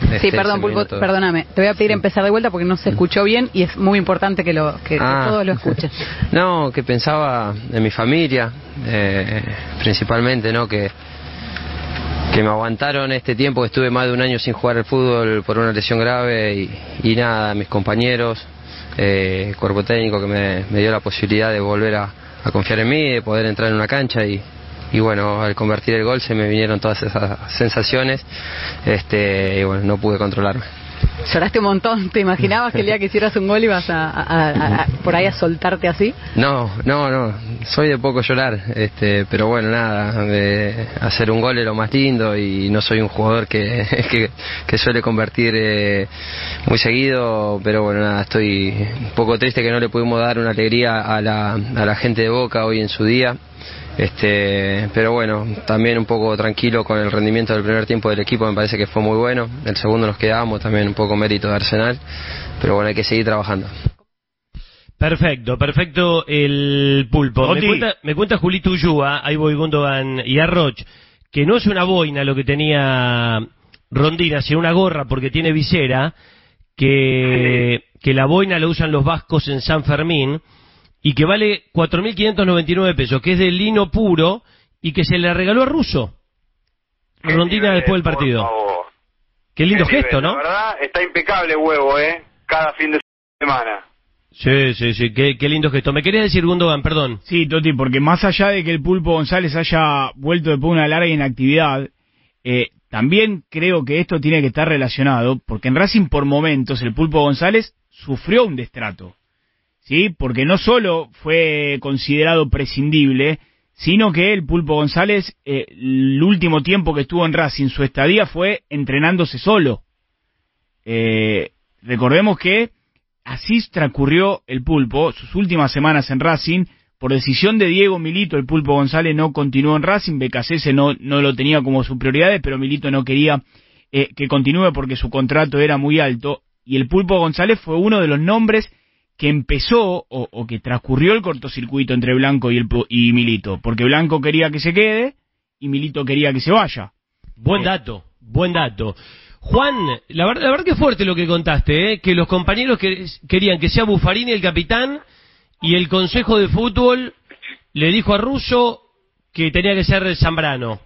Sí, 0.00 0.08
Este, 0.14 0.30
perdón, 0.32 0.60
se 0.60 0.66
me 0.66 0.74
Pulpo, 0.74 1.00
perdóname. 1.00 1.46
Te 1.54 1.60
voy 1.62 1.68
a 1.68 1.74
pedir 1.74 1.90
empezar 1.92 2.22
de 2.22 2.30
vuelta 2.30 2.50
porque 2.50 2.64
no 2.66 2.76
se 2.76 2.90
escuchó 2.90 3.24
bien 3.24 3.48
y 3.52 3.62
es 3.62 3.76
muy 3.76 3.98
importante 3.98 4.44
que, 4.44 4.52
lo, 4.52 4.76
que, 4.84 4.96
que 4.96 4.98
Ah. 5.00 5.26
todos 5.28 5.44
lo 5.46 5.52
escuchen. 5.52 5.90
No, 6.32 6.70
que 6.72 6.82
pensaba 6.82 7.54
en 7.72 7.82
mi 7.82 7.90
familia, 7.90 8.50
eh, 8.86 9.42
principalmente, 9.82 10.52
¿no? 10.52 10.68
Que, 10.68 10.90
que 12.34 12.42
me 12.42 12.48
aguantaron 12.50 13.10
este 13.12 13.34
tiempo 13.34 13.62
que 13.62 13.66
estuve 13.66 13.90
más 13.90 14.06
de 14.06 14.12
un 14.12 14.20
año 14.20 14.38
sin 14.38 14.52
jugar 14.52 14.76
al 14.76 14.84
fútbol 14.84 15.42
por 15.44 15.58
una 15.58 15.72
lesión 15.72 15.98
grave 15.98 16.54
y, 16.54 16.70
y 17.02 17.16
nada, 17.16 17.54
mis 17.54 17.68
compañeros, 17.68 18.44
eh, 18.98 19.54
cuerpo 19.58 19.82
técnico 19.84 20.20
que 20.20 20.26
me, 20.26 20.64
me 20.70 20.80
dio 20.80 20.90
la 20.90 21.00
posibilidad 21.00 21.50
de 21.52 21.60
volver 21.60 21.94
a, 21.94 22.10
a 22.44 22.50
confiar 22.50 22.80
en 22.80 22.88
mí, 22.88 23.12
de 23.12 23.22
poder 23.22 23.46
entrar 23.46 23.68
en 23.70 23.74
una 23.76 23.86
cancha 23.88 24.24
y, 24.26 24.42
y 24.92 25.00
bueno, 25.00 25.42
al 25.42 25.54
convertir 25.54 25.94
el 25.94 26.04
gol 26.04 26.20
se 26.20 26.34
me 26.34 26.48
vinieron 26.48 26.80
todas 26.80 27.02
esas 27.02 27.38
sensaciones 27.52 28.24
este, 28.84 29.60
y 29.60 29.64
bueno, 29.64 29.84
no 29.84 29.98
pude 29.98 30.18
controlarme. 30.18 30.64
Lloraste 31.32 31.58
un 31.58 31.64
montón. 31.64 32.10
¿Te 32.10 32.20
imaginabas 32.20 32.72
que 32.72 32.80
el 32.80 32.86
día 32.86 32.98
que 32.98 33.06
hicieras 33.06 33.34
un 33.36 33.48
gol 33.48 33.62
ibas 33.62 33.88
a, 33.90 34.10
a- 34.10 34.22
a- 34.50 34.82
a- 34.82 34.86
por 35.02 35.14
ahí 35.14 35.26
a 35.26 35.32
soltarte 35.32 35.88
así? 35.88 36.14
No, 36.36 36.70
no, 36.84 37.10
no, 37.10 37.34
soy 37.64 37.88
de 37.88 37.98
poco 37.98 38.20
llorar, 38.22 38.58
este, 38.74 39.26
pero 39.26 39.46
bueno, 39.46 39.70
nada, 39.70 40.24
de 40.24 40.86
hacer 41.00 41.30
un 41.30 41.40
gol 41.40 41.58
es 41.58 41.64
lo 41.64 41.74
más 41.74 41.92
lindo 41.92 42.36
y 42.36 42.70
no 42.70 42.80
soy 42.80 43.00
un 43.00 43.08
jugador 43.08 43.46
que, 43.46 43.86
que, 44.10 44.30
que 44.66 44.78
suele 44.78 45.02
convertir 45.02 45.54
eh, 45.56 46.06
muy 46.66 46.78
seguido, 46.78 47.60
pero 47.62 47.82
bueno, 47.82 48.00
nada, 48.00 48.22
estoy 48.22 48.68
un 49.00 49.10
poco 49.14 49.38
triste 49.38 49.62
que 49.62 49.70
no 49.70 49.80
le 49.80 49.88
pudimos 49.88 50.20
dar 50.20 50.38
una 50.38 50.50
alegría 50.50 51.00
a 51.00 51.20
la, 51.20 51.52
a 51.54 51.84
la 51.86 51.94
gente 51.96 52.22
de 52.22 52.28
Boca 52.30 52.64
hoy 52.64 52.80
en 52.80 52.88
su 52.88 53.04
día. 53.04 53.36
Este, 53.98 54.90
pero 54.92 55.12
bueno, 55.12 55.46
también 55.66 55.96
un 55.96 56.04
poco 56.04 56.36
tranquilo 56.36 56.84
con 56.84 56.98
el 56.98 57.10
rendimiento 57.10 57.54
del 57.54 57.62
primer 57.62 57.86
tiempo 57.86 58.10
del 58.10 58.20
equipo, 58.20 58.46
me 58.46 58.54
parece 58.54 58.76
que 58.76 58.86
fue 58.86 59.02
muy 59.02 59.16
bueno. 59.16 59.48
El 59.64 59.76
segundo 59.76 60.06
nos 60.06 60.18
quedamos, 60.18 60.60
también 60.60 60.86
un 60.86 60.94
poco 60.94 61.16
mérito 61.16 61.48
de 61.48 61.54
Arsenal, 61.54 61.98
pero 62.60 62.74
bueno, 62.74 62.88
hay 62.88 62.94
que 62.94 63.04
seguir 63.04 63.24
trabajando. 63.24 63.66
Perfecto, 64.98 65.58
perfecto 65.58 66.26
el 66.26 67.08
pulpo. 67.10 67.54
Me 67.54 67.66
cuenta, 67.66 67.96
me 68.02 68.14
cuenta 68.14 68.38
Julito 68.38 68.70
Ullúa, 68.70 69.26
ahí 69.26 69.36
voy 69.36 69.54
Gundogan 69.54 70.22
y 70.24 70.38
Arroch, 70.38 70.76
que 71.30 71.46
no 71.46 71.56
es 71.56 71.66
una 71.66 71.84
boina 71.84 72.24
lo 72.24 72.34
que 72.34 72.44
tenía 72.44 73.38
Rondina, 73.90 74.42
sino 74.42 74.58
una 74.58 74.72
gorra 74.72 75.06
porque 75.06 75.30
tiene 75.30 75.52
visera, 75.52 76.14
que, 76.76 77.84
que 78.00 78.14
la 78.14 78.26
boina 78.26 78.58
la 78.58 78.66
usan 78.66 78.92
los 78.92 79.04
vascos 79.04 79.48
en 79.48 79.62
San 79.62 79.84
Fermín 79.84 80.40
y 81.06 81.14
que 81.14 81.24
vale 81.24 81.62
4.599 81.72 82.96
pesos, 82.96 83.22
que 83.22 83.34
es 83.34 83.38
de 83.38 83.52
lino 83.52 83.92
puro 83.92 84.42
y 84.82 84.92
que 84.92 85.04
se 85.04 85.18
le 85.18 85.32
regaló 85.32 85.62
a 85.62 85.66
Russo. 85.66 86.14
Rondina 87.22 87.74
después 87.74 87.94
del 87.94 88.02
partido. 88.02 88.42
Por 88.42 88.50
favor. 88.50 88.86
Qué 89.54 89.66
lindo 89.66 89.84
Qué 89.86 90.02
gesto, 90.02 90.20
nivel, 90.20 90.22
¿no? 90.22 90.30
La 90.30 90.36
verdad, 90.42 90.76
está 90.80 91.02
impecable 91.04 91.54
huevo, 91.54 91.96
¿eh? 91.96 92.24
Cada 92.44 92.72
fin 92.72 92.90
de 92.90 92.98
semana. 93.38 93.84
Sí, 94.32 94.74
sí, 94.74 94.94
sí, 94.94 95.14
qué, 95.14 95.38
qué 95.38 95.48
lindo 95.48 95.70
gesto. 95.70 95.92
Me 95.92 96.02
quería 96.02 96.22
decir 96.22 96.44
Gundogan, 96.44 96.82
perdón. 96.82 97.20
Sí, 97.22 97.46
Toti, 97.46 97.72
porque 97.72 98.00
más 98.00 98.24
allá 98.24 98.48
de 98.48 98.64
que 98.64 98.72
el 98.72 98.82
Pulpo 98.82 99.12
González 99.12 99.54
haya 99.54 100.10
vuelto 100.16 100.50
después 100.50 100.70
de 100.70 100.72
una 100.72 100.88
larga 100.88 101.06
inactividad, 101.06 101.88
eh, 102.42 102.70
también 102.90 103.44
creo 103.48 103.84
que 103.84 104.00
esto 104.00 104.20
tiene 104.20 104.40
que 104.40 104.48
estar 104.48 104.66
relacionado, 104.66 105.38
porque 105.46 105.68
en 105.68 105.76
Racing 105.76 106.08
por 106.08 106.24
momentos 106.24 106.82
el 106.82 106.94
Pulpo 106.94 107.20
González 107.20 107.76
sufrió 107.90 108.44
un 108.44 108.56
destrato, 108.56 109.14
¿sí? 109.86 110.10
Porque 110.10 110.44
no 110.44 110.58
solo 110.58 111.08
fue 111.22 111.78
considerado 111.80 112.50
prescindible, 112.50 113.38
sino 113.72 114.12
que 114.12 114.32
el 114.32 114.44
Pulpo 114.44 114.74
González, 114.74 115.36
eh, 115.44 115.66
el 115.68 116.22
último 116.22 116.62
tiempo 116.62 116.94
que 116.94 117.02
estuvo 117.02 117.24
en 117.24 117.32
Racing, 117.32 117.68
su 117.68 117.82
estadía 117.82 118.26
fue 118.26 118.62
entrenándose 118.68 119.38
solo. 119.38 119.82
Eh, 120.84 121.52
recordemos 121.82 122.38
que 122.38 122.70
así 123.24 123.60
transcurrió 123.70 124.42
el 124.46 124.62
pulpo 124.62 125.12
sus 125.12 125.34
últimas 125.34 125.72
semanas 125.72 126.10
en 126.10 126.20
Racing. 126.20 126.64
Por 126.98 127.12
decisión 127.12 127.58
de 127.58 127.66
Diego 127.66 127.98
Milito, 127.98 128.36
el 128.38 128.46
pulpo 128.46 128.74
González 128.74 129.14
no 129.14 129.32
continuó 129.32 129.76
en 129.76 129.82
Racing. 129.82 130.18
Becasese 130.18 130.72
no, 130.72 130.94
no 130.94 131.20
lo 131.20 131.34
tenía 131.34 131.62
como 131.62 131.84
su 131.84 131.98
prioridad, 131.98 132.40
pero 132.42 132.58
Milito 132.58 132.90
no 132.90 133.04
quería 133.04 133.42
eh, 133.92 134.08
que 134.16 134.26
continúe 134.26 134.72
porque 134.72 134.96
su 134.96 135.10
contrato 135.10 135.58
era 135.60 135.76
muy 135.76 136.00
alto. 136.00 136.42
Y 136.64 136.76
el 136.76 136.88
pulpo 136.88 137.18
González 137.18 137.60
fue 137.60 137.76
uno 137.76 138.00
de 138.00 138.08
los 138.08 138.18
nombres 138.18 138.70
que 139.16 139.28
empezó 139.28 140.04
o, 140.08 140.28
o 140.30 140.46
que 140.46 140.60
transcurrió 140.60 141.12
el 141.14 141.22
cortocircuito 141.22 141.94
entre 141.94 142.14
Blanco 142.14 142.50
y, 142.50 142.58
el, 142.58 142.68
Pu- 142.68 142.86
y 142.88 143.12
Milito. 143.12 143.58
Porque 143.62 143.84
Blanco 143.84 144.20
quería 144.20 144.50
que 144.50 144.60
se 144.60 144.74
quede 144.74 145.14
y 145.58 145.68
Milito 145.68 146.04
quería 146.04 146.32
que 146.32 146.40
se 146.40 146.52
vaya. 146.52 146.92
Buen 147.36 147.62
dato, 147.62 148.04
buen 148.20 148.52
dato. 148.52 148.94
Juan, 149.40 149.74
la 150.08 150.26
verdad, 150.26 150.42
la 150.42 150.50
verdad 150.50 150.64
que 150.64 150.74
fuerte 150.74 151.04
lo 151.04 151.14
que 151.14 151.26
contaste, 151.26 151.92
¿eh? 151.92 152.00
que 152.00 152.14
los 152.14 152.26
compañeros 152.26 152.78
que, 152.78 153.06
querían 153.28 153.58
que 153.60 153.68
sea 153.68 153.84
Buffarini 153.84 154.32
el 154.32 154.42
capitán 154.42 155.00
y 155.62 155.76
el 155.76 155.88
Consejo 155.88 156.38
de 156.38 156.48
Fútbol 156.48 157.14
le 157.72 157.86
dijo 157.88 158.12
a 158.12 158.18
Russo 158.18 158.80
que 159.32 159.50
tenía 159.50 159.74
que 159.74 159.84
ser 159.84 160.16
Zambrano. 160.16 160.80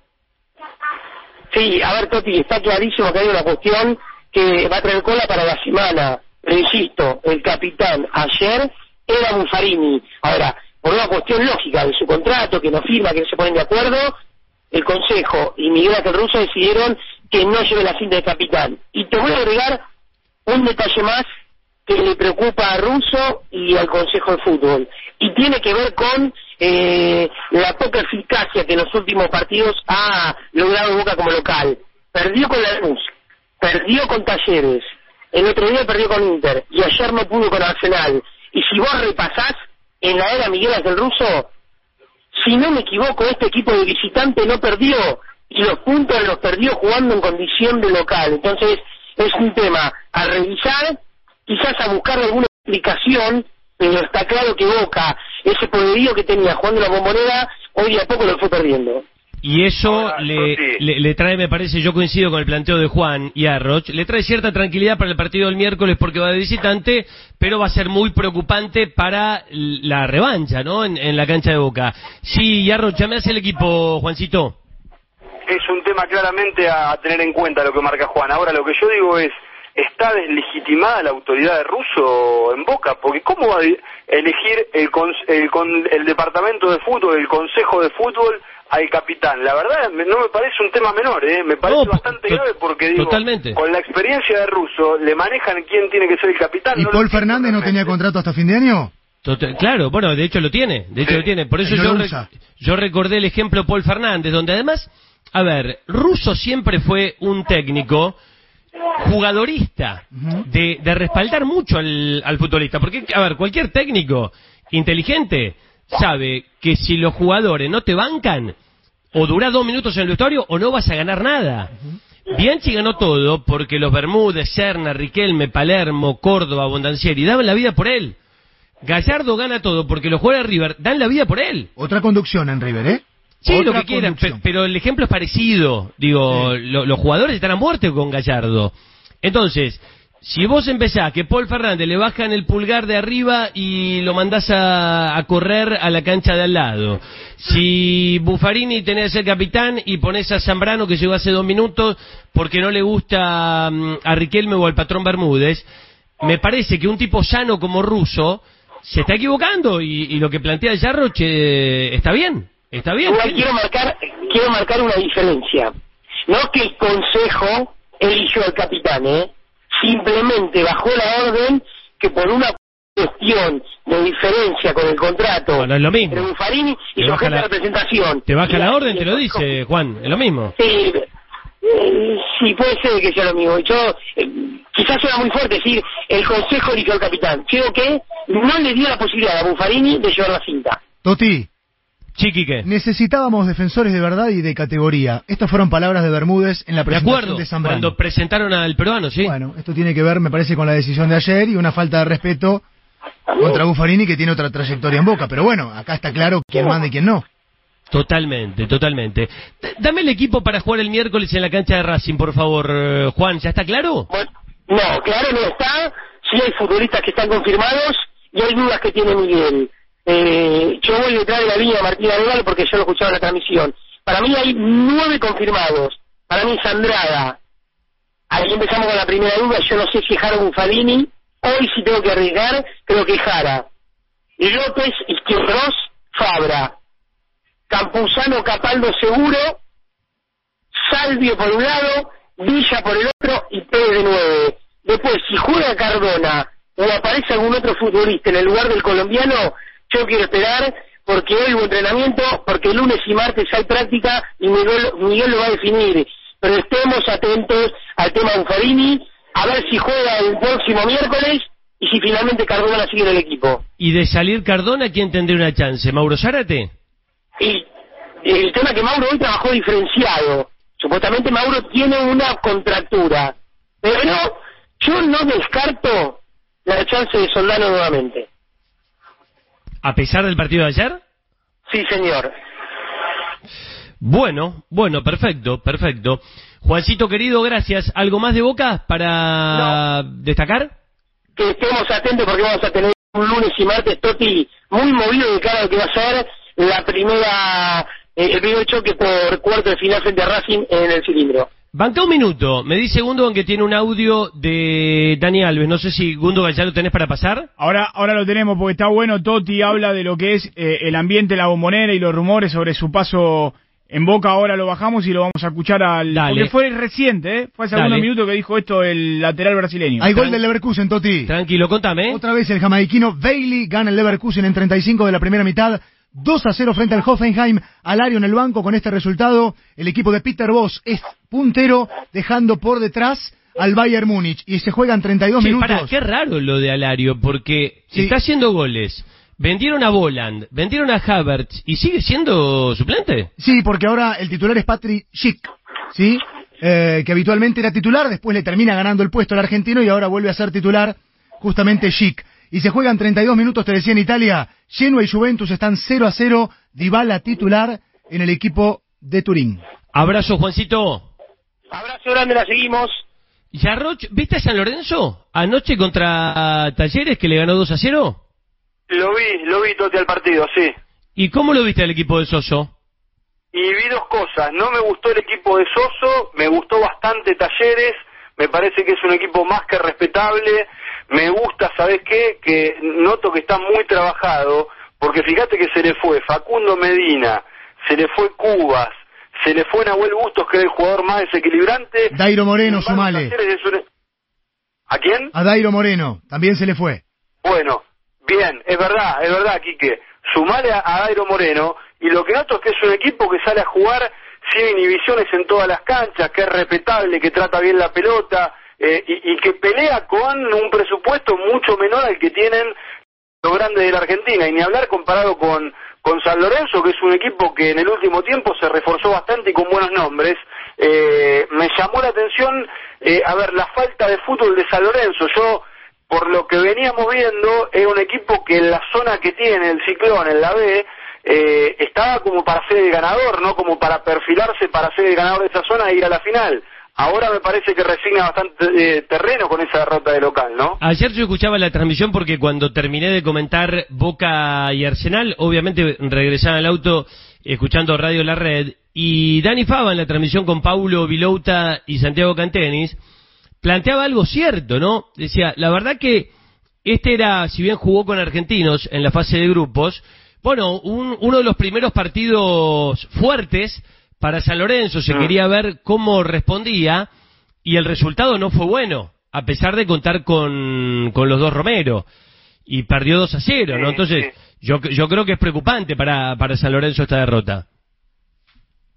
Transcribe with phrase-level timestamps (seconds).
[1.53, 3.99] Sí, a ver, Toti, está clarísimo que hay una cuestión
[4.31, 6.21] que va a traer cola para la semana.
[6.43, 8.71] Pero insisto, el capitán ayer
[9.07, 10.03] era Buffarini.
[10.23, 13.55] Ahora, por una cuestión lógica de su contrato, que no firma, que no se ponen
[13.55, 14.17] de acuerdo,
[14.71, 16.97] el Consejo y Miguel Ángel Russo decidieron
[17.31, 18.79] que no lleve la cinta de capitán.
[18.93, 19.81] Y te voy a agregar
[20.47, 21.25] un detalle más
[21.87, 24.89] que le preocupa a Russo y al Consejo de Fútbol.
[25.19, 30.37] Y tiene que ver con eh, la poca eficacia que en los últimos partidos ha
[30.53, 31.79] logrado Boca como local.
[32.13, 33.01] Perdió con la Lanús,
[33.61, 34.83] perdió con Talleres,
[35.33, 38.23] el otro día perdió con Inter y ayer no pudo con Arsenal.
[38.53, 39.55] Y si vos repasás
[40.01, 41.51] en la era Miguel Ángel Russo,
[42.45, 46.75] si no me equivoco, este equipo de visitante no perdió y los puntos los perdió
[46.77, 48.35] jugando en condición de local.
[48.35, 48.79] Entonces,
[49.17, 50.99] es un tema a revisar,
[51.45, 53.45] quizás a buscar alguna explicación,
[53.77, 58.25] pero está claro que Boca, ese poderío que tenía jugando la bombonera, hoy a poco
[58.25, 59.05] lo fue perdiendo.
[59.43, 63.33] Y eso le, le, le trae, me parece, yo coincido con el planteo de Juan
[63.35, 67.07] y Arroch, le trae cierta tranquilidad para el partido del miércoles porque va de visitante,
[67.39, 70.85] pero va a ser muy preocupante para la revancha, ¿no?
[70.85, 71.95] En, en la cancha de Boca.
[72.21, 74.57] Sí, Arroch, ya me hace el equipo, Juancito.
[75.49, 78.31] Es un tema claramente a tener en cuenta lo que marca Juan.
[78.31, 79.31] Ahora, lo que yo digo es,
[79.75, 82.99] ¿está deslegitimada la autoridad de Russo en Boca?
[83.01, 83.65] Porque ¿cómo va a
[84.07, 88.39] elegir el, cons- el, con- el departamento de fútbol, el consejo de fútbol
[88.71, 89.43] al capitán?
[89.45, 91.43] La verdad, me- no me parece un tema menor, ¿eh?
[91.45, 93.53] Me parece No, bastante grave porque, digo, totalmente.
[93.55, 96.75] con la experiencia de Russo, le manejan quién tiene que ser el capitán.
[96.79, 98.93] ¿Y no Paul Fernández no tenía contrato hasta fin de año?
[99.23, 101.17] Total- claro, bueno, de hecho lo tiene, de hecho Sí.
[101.19, 101.47] lo tiene.
[101.47, 102.27] Por eso no yo,
[102.59, 104.89] yo recordé el ejemplo Paul Fernández, donde además,
[105.33, 108.17] a ver, Russo siempre fue un técnico
[109.11, 112.81] jugadorista, de, de respaldar mucho al, al futbolista.
[112.81, 114.33] Porque, a ver, cualquier técnico
[114.71, 115.55] inteligente
[115.99, 118.55] sabe que si los jugadores no te bancan,
[119.13, 121.71] o dura dos minutos en el vestuario o no vas a ganar nada.
[122.39, 127.89] Bianchi ganó todo porque los Bermúdez, Serna, Riquelme, Palermo, Córdoba, Bondancieri daban la vida por
[127.89, 128.15] él.
[128.83, 131.69] Gallardo gana todo porque los jugadores de River dan la vida por él.
[131.75, 133.03] Otra conducción en River, ¿eh?
[133.41, 135.93] Sí, lo que quieran, pe- pero el ejemplo es parecido.
[135.99, 138.73] Digo, lo- los jugadores están a muerte con Gallardo.
[139.23, 139.81] Entonces,
[140.23, 144.51] si vos empezás que Paul Fernández le bajan el pulgar de arriba y lo mandás
[144.51, 147.01] a, correr a la cancha de al lado,
[147.37, 151.97] si Buffarini tenés ser capitán y ponés a Zambrano que llegó hace dos minutos
[152.35, 155.65] porque no le gusta mm, a Riquelme o al patrón Bermúdez,
[156.23, 158.43] me parece que un tipo sano como Russo
[158.83, 162.49] se está equivocando y, lo que plantea Yarroch eh, está bien.
[162.71, 163.13] Está bien.
[163.35, 163.97] Quiero marcar,
[164.31, 165.73] quiero marcar una diferencia.
[166.29, 169.31] No que el consejo eligió al capitán, ¿eh?
[169.81, 171.63] Simplemente bajó la orden
[171.99, 172.49] que por una
[172.95, 176.15] cuestión de diferencia con el contrato Bueno, es lo mismo.
[176.17, 178.21] entre Buffarini y Te su agente la- de representación.
[178.23, 180.55] Te baja Y la orden, te lo dice, Juan, es lo mismo.
[180.59, 180.93] Sí,
[181.63, 183.59] eh, sí, puede ser que sea lo mismo.
[183.61, 183.75] Yo,
[184.17, 184.31] eh,
[184.75, 187.45] quizás suena muy fuerte decir, el consejo eligió al capitán.
[187.49, 190.81] Creo que no le dio la posibilidad a Buffarini de llevar la cinta.
[191.03, 191.47] Toti,
[192.15, 192.63] Chiquique.
[192.65, 195.23] necesitábamos defensores de verdad y de categoría.
[195.27, 197.75] Estas fueron palabras de Bermúdez en la De presentación acuerdo, de Zambrano.
[197.81, 199.25] cuando presentaron al peruano, sí.
[199.25, 201.99] Bueno, esto tiene que ver, me parece, con la decisión de ayer y una falta
[202.01, 202.63] de respeto
[203.25, 205.29] contra Buffarini que tiene otra trayectoria en Boca.
[205.29, 207.25] Pero bueno, acá está claro quién manda y quién no.
[207.91, 209.29] Totalmente, totalmente.
[209.61, 212.69] D- Dame el equipo para jugar el miércoles en la cancha de Racing, por favor,
[212.71, 213.39] eh, Juan.
[213.41, 214.07] ¿Ya está claro?
[214.09, 214.31] Bueno,
[214.69, 215.93] no, claro no está.
[216.31, 217.97] Sí hay futbolistas que están confirmados
[218.33, 219.71] y hay dudas que tiene Miguel.
[220.05, 223.15] Eh, yo voy detrás de la línea de Martín Arenal porque yo lo escuchaba en
[223.15, 223.75] la transmisión.
[224.05, 226.01] Para mí hay nueve confirmados.
[226.27, 227.39] Para mí es Andrada.
[228.29, 229.59] Ahí empezamos con la primera duda.
[229.61, 231.09] Yo no sé si es Jaro Bufalini.
[231.43, 233.67] Hoy si tengo que arriesgar, creo que Jara.
[234.39, 235.75] López, Izquierdos,
[236.13, 236.77] Fabra.
[237.67, 239.61] Campuzano, Capaldo seguro.
[240.91, 244.59] Salvio por un lado, Villa por el otro y Pérez de nueve.
[244.83, 249.55] Después, si juega Cardona o aparece algún otro futbolista en el lugar del colombiano,
[249.93, 250.75] yo quiero esperar
[251.05, 255.47] porque hoy hubo entrenamiento, porque lunes y martes hay práctica y Miguel, Miguel lo va
[255.47, 256.07] a definir.
[256.39, 261.41] Pero estemos atentos al tema Buffarini, a ver si juega el próximo miércoles
[261.79, 263.65] y si finalmente Cardona sigue en el equipo.
[263.77, 265.91] Y de salir Cardona, ¿quién tendría una chance?
[265.93, 266.71] ¿Mauro Zárate?
[267.41, 267.65] Y
[268.25, 270.51] el tema que Mauro hoy trabajó diferenciado.
[270.77, 273.35] Supuestamente Mauro tiene una contractura.
[273.81, 274.01] Pero
[274.81, 276.21] yo no descarto
[276.65, 278.30] la chance de Soldano nuevamente.
[279.83, 280.93] ¿A pesar del partido de ayer?
[281.73, 282.33] Sí, señor.
[283.99, 286.21] Bueno, bueno, perfecto, perfecto.
[286.61, 287.91] Juancito querido, gracias.
[287.95, 290.71] ¿Algo más de Boca para destacar?
[291.35, 295.41] Que estemos atentos porque vamos a tener un lunes y martes Toti muy movido de
[295.41, 299.71] cara a lo que va a ser la primera, eh, el primer choque por cuarto
[299.71, 301.49] de final frente a Racing en el cilindro.
[301.73, 302.65] Banca un minuto.
[302.65, 305.69] Me dice Gundogan que tiene un audio de Dani Alves.
[305.69, 307.51] No sé si Gundogan ya lo tenés para pasar.
[307.57, 309.23] Ahora, ahora lo tenemos porque está bueno.
[309.23, 312.75] Totti habla de lo que es eh, el ambiente, la bombonera y los rumores sobre
[312.75, 313.55] su paso
[313.89, 314.31] en Boca.
[314.31, 316.13] Ahora lo bajamos y lo vamos a escuchar al.
[316.13, 316.41] Dale.
[316.41, 317.49] Porque fue reciente, ¿eh?
[317.55, 317.85] Fue hace Dale.
[317.85, 320.03] algunos minutos que dijo esto el lateral brasileño.
[320.03, 321.25] Hay gol del Leverkusen, Toti.
[321.27, 322.13] Tranquilo, contame.
[322.13, 325.81] Otra vez el jamaiquino Bailey gana el Leverkusen en 35 de la primera mitad.
[326.13, 327.61] 2 a 0 frente al Hoffenheim.
[327.85, 329.55] Alario en el banco con este resultado.
[329.77, 331.01] El equipo de Peter Voss es
[331.31, 334.43] puntero, dejando por detrás al Bayern Múnich.
[334.47, 335.69] Y se juegan 32 Che, minutos.
[335.69, 338.03] pará, qué raro lo de Alario, porque Sí.
[338.03, 339.05] está haciendo goles.
[339.39, 343.31] Vendieron a Voland, vendieron a Havertz y sigue siendo suplente.
[343.39, 345.49] Sí, porque ahora el titular es Patrick Schick,
[345.95, 346.19] ¿sí?
[346.61, 350.09] Eh, que habitualmente era titular, después le termina ganando el puesto al argentino y ahora
[350.09, 350.95] vuelve a ser titular
[351.31, 352.23] justamente Schick.
[352.51, 356.13] Y se juegan 32 minutos, te decía en Italia, Genoa y Juventus están 0 a
[356.13, 359.59] 0, Dybala titular en el equipo de Turín.
[359.93, 361.10] Abrazo, Juancito.
[361.71, 362.91] Abrazo grande, la seguimos.
[363.53, 365.27] Yarroch, ¿viste a San Lorenzo?
[365.33, 368.17] Anoche contra Talleres que le ganó 2 a 0.
[368.89, 370.73] Lo vi, lo vi Totti al partido, sí.
[371.15, 372.77] ¿Y cómo lo viste al equipo de Soso?
[373.53, 374.53] Y vi dos cosas.
[374.53, 377.95] No me gustó el equipo de Soso, me gustó bastante Talleres,
[378.37, 380.69] me parece que es un equipo más que respetable.
[381.09, 382.39] Me gusta, ¿sabes qué?
[382.41, 387.43] Que noto que está muy trabajado, porque fíjate que se le fue Facundo Medina,
[387.89, 388.91] se le fue Cubas,
[389.45, 392.11] se le fue Nahuel Bustos, que era el jugador más desequilibrante.
[392.13, 393.27] Dairo Moreno, sumale.
[393.65, 393.85] Un-
[394.89, 395.31] ¿A quién?
[395.33, 397.03] A Dairo Moreno, también se le fue.
[397.43, 397.83] Bueno,
[398.27, 400.01] bien, es verdad, es verdad, Quique.
[400.35, 403.39] Sumale a, a Dairo Moreno, y lo que noto es que es un equipo que
[403.45, 404.11] sale a jugar
[404.53, 409.05] sin inhibiciones en todas las canchas, que es respetable, que trata bien la pelota, eh,
[409.07, 412.67] y, y que pelea con un presupuesto mucho menor al que tienen
[413.43, 414.49] los grandes de la Argentina.
[414.49, 415.73] Y ni hablar comparado con,
[416.03, 419.51] con San Lorenzo, que es un equipo que en el último tiempo se reforzó bastante
[419.51, 420.37] y con buenos nombres.
[420.77, 422.67] Eh, me llamó la atención,
[423.01, 425.27] eh, a ver, la falta de fútbol de San Lorenzo.
[425.37, 425.63] Yo
[426.11, 429.81] por lo que veníamos viendo, es un equipo que en la zona que tiene el
[429.87, 430.85] ciclón, en la B,
[431.23, 433.55] eh, estaba como para ser el ganador, ¿no?
[433.55, 436.65] Como para perfilarse para ser el ganador de esa zona e ir a la final.
[437.01, 440.77] Ahora me parece que resigna bastante eh, terreno con esa derrota de local, ¿no?
[440.81, 446.59] Ayer yo escuchaba la transmisión porque cuando terminé de comentar Boca y Arsenal, obviamente regresaba
[446.59, 447.07] al auto
[447.43, 452.35] escuchando Radio La Red, y Dani Fava en la transmisión con Paulo Vilouta y Santiago
[452.35, 452.95] Cantenis,
[453.63, 455.07] planteaba algo cierto, ¿no?
[455.17, 456.31] Decía, la verdad que
[456.85, 460.03] este era, si bien jugó con argentinos en la fase de grupos,
[460.43, 463.83] bueno, un- uno de los primeros partidos fuertes
[464.21, 465.19] para San Lorenzo, se Mm.
[465.19, 467.09] quería ver cómo respondía
[467.65, 469.11] y el resultado no fue bueno.
[469.33, 472.05] a pesar de contar con, con los dos Romero.
[472.65, 473.89] Y perdió 2 a 0, ¿no?
[473.91, 477.67] Entonces, yo, yo creo que es preocupante para, para San Lorenzo esta derrota.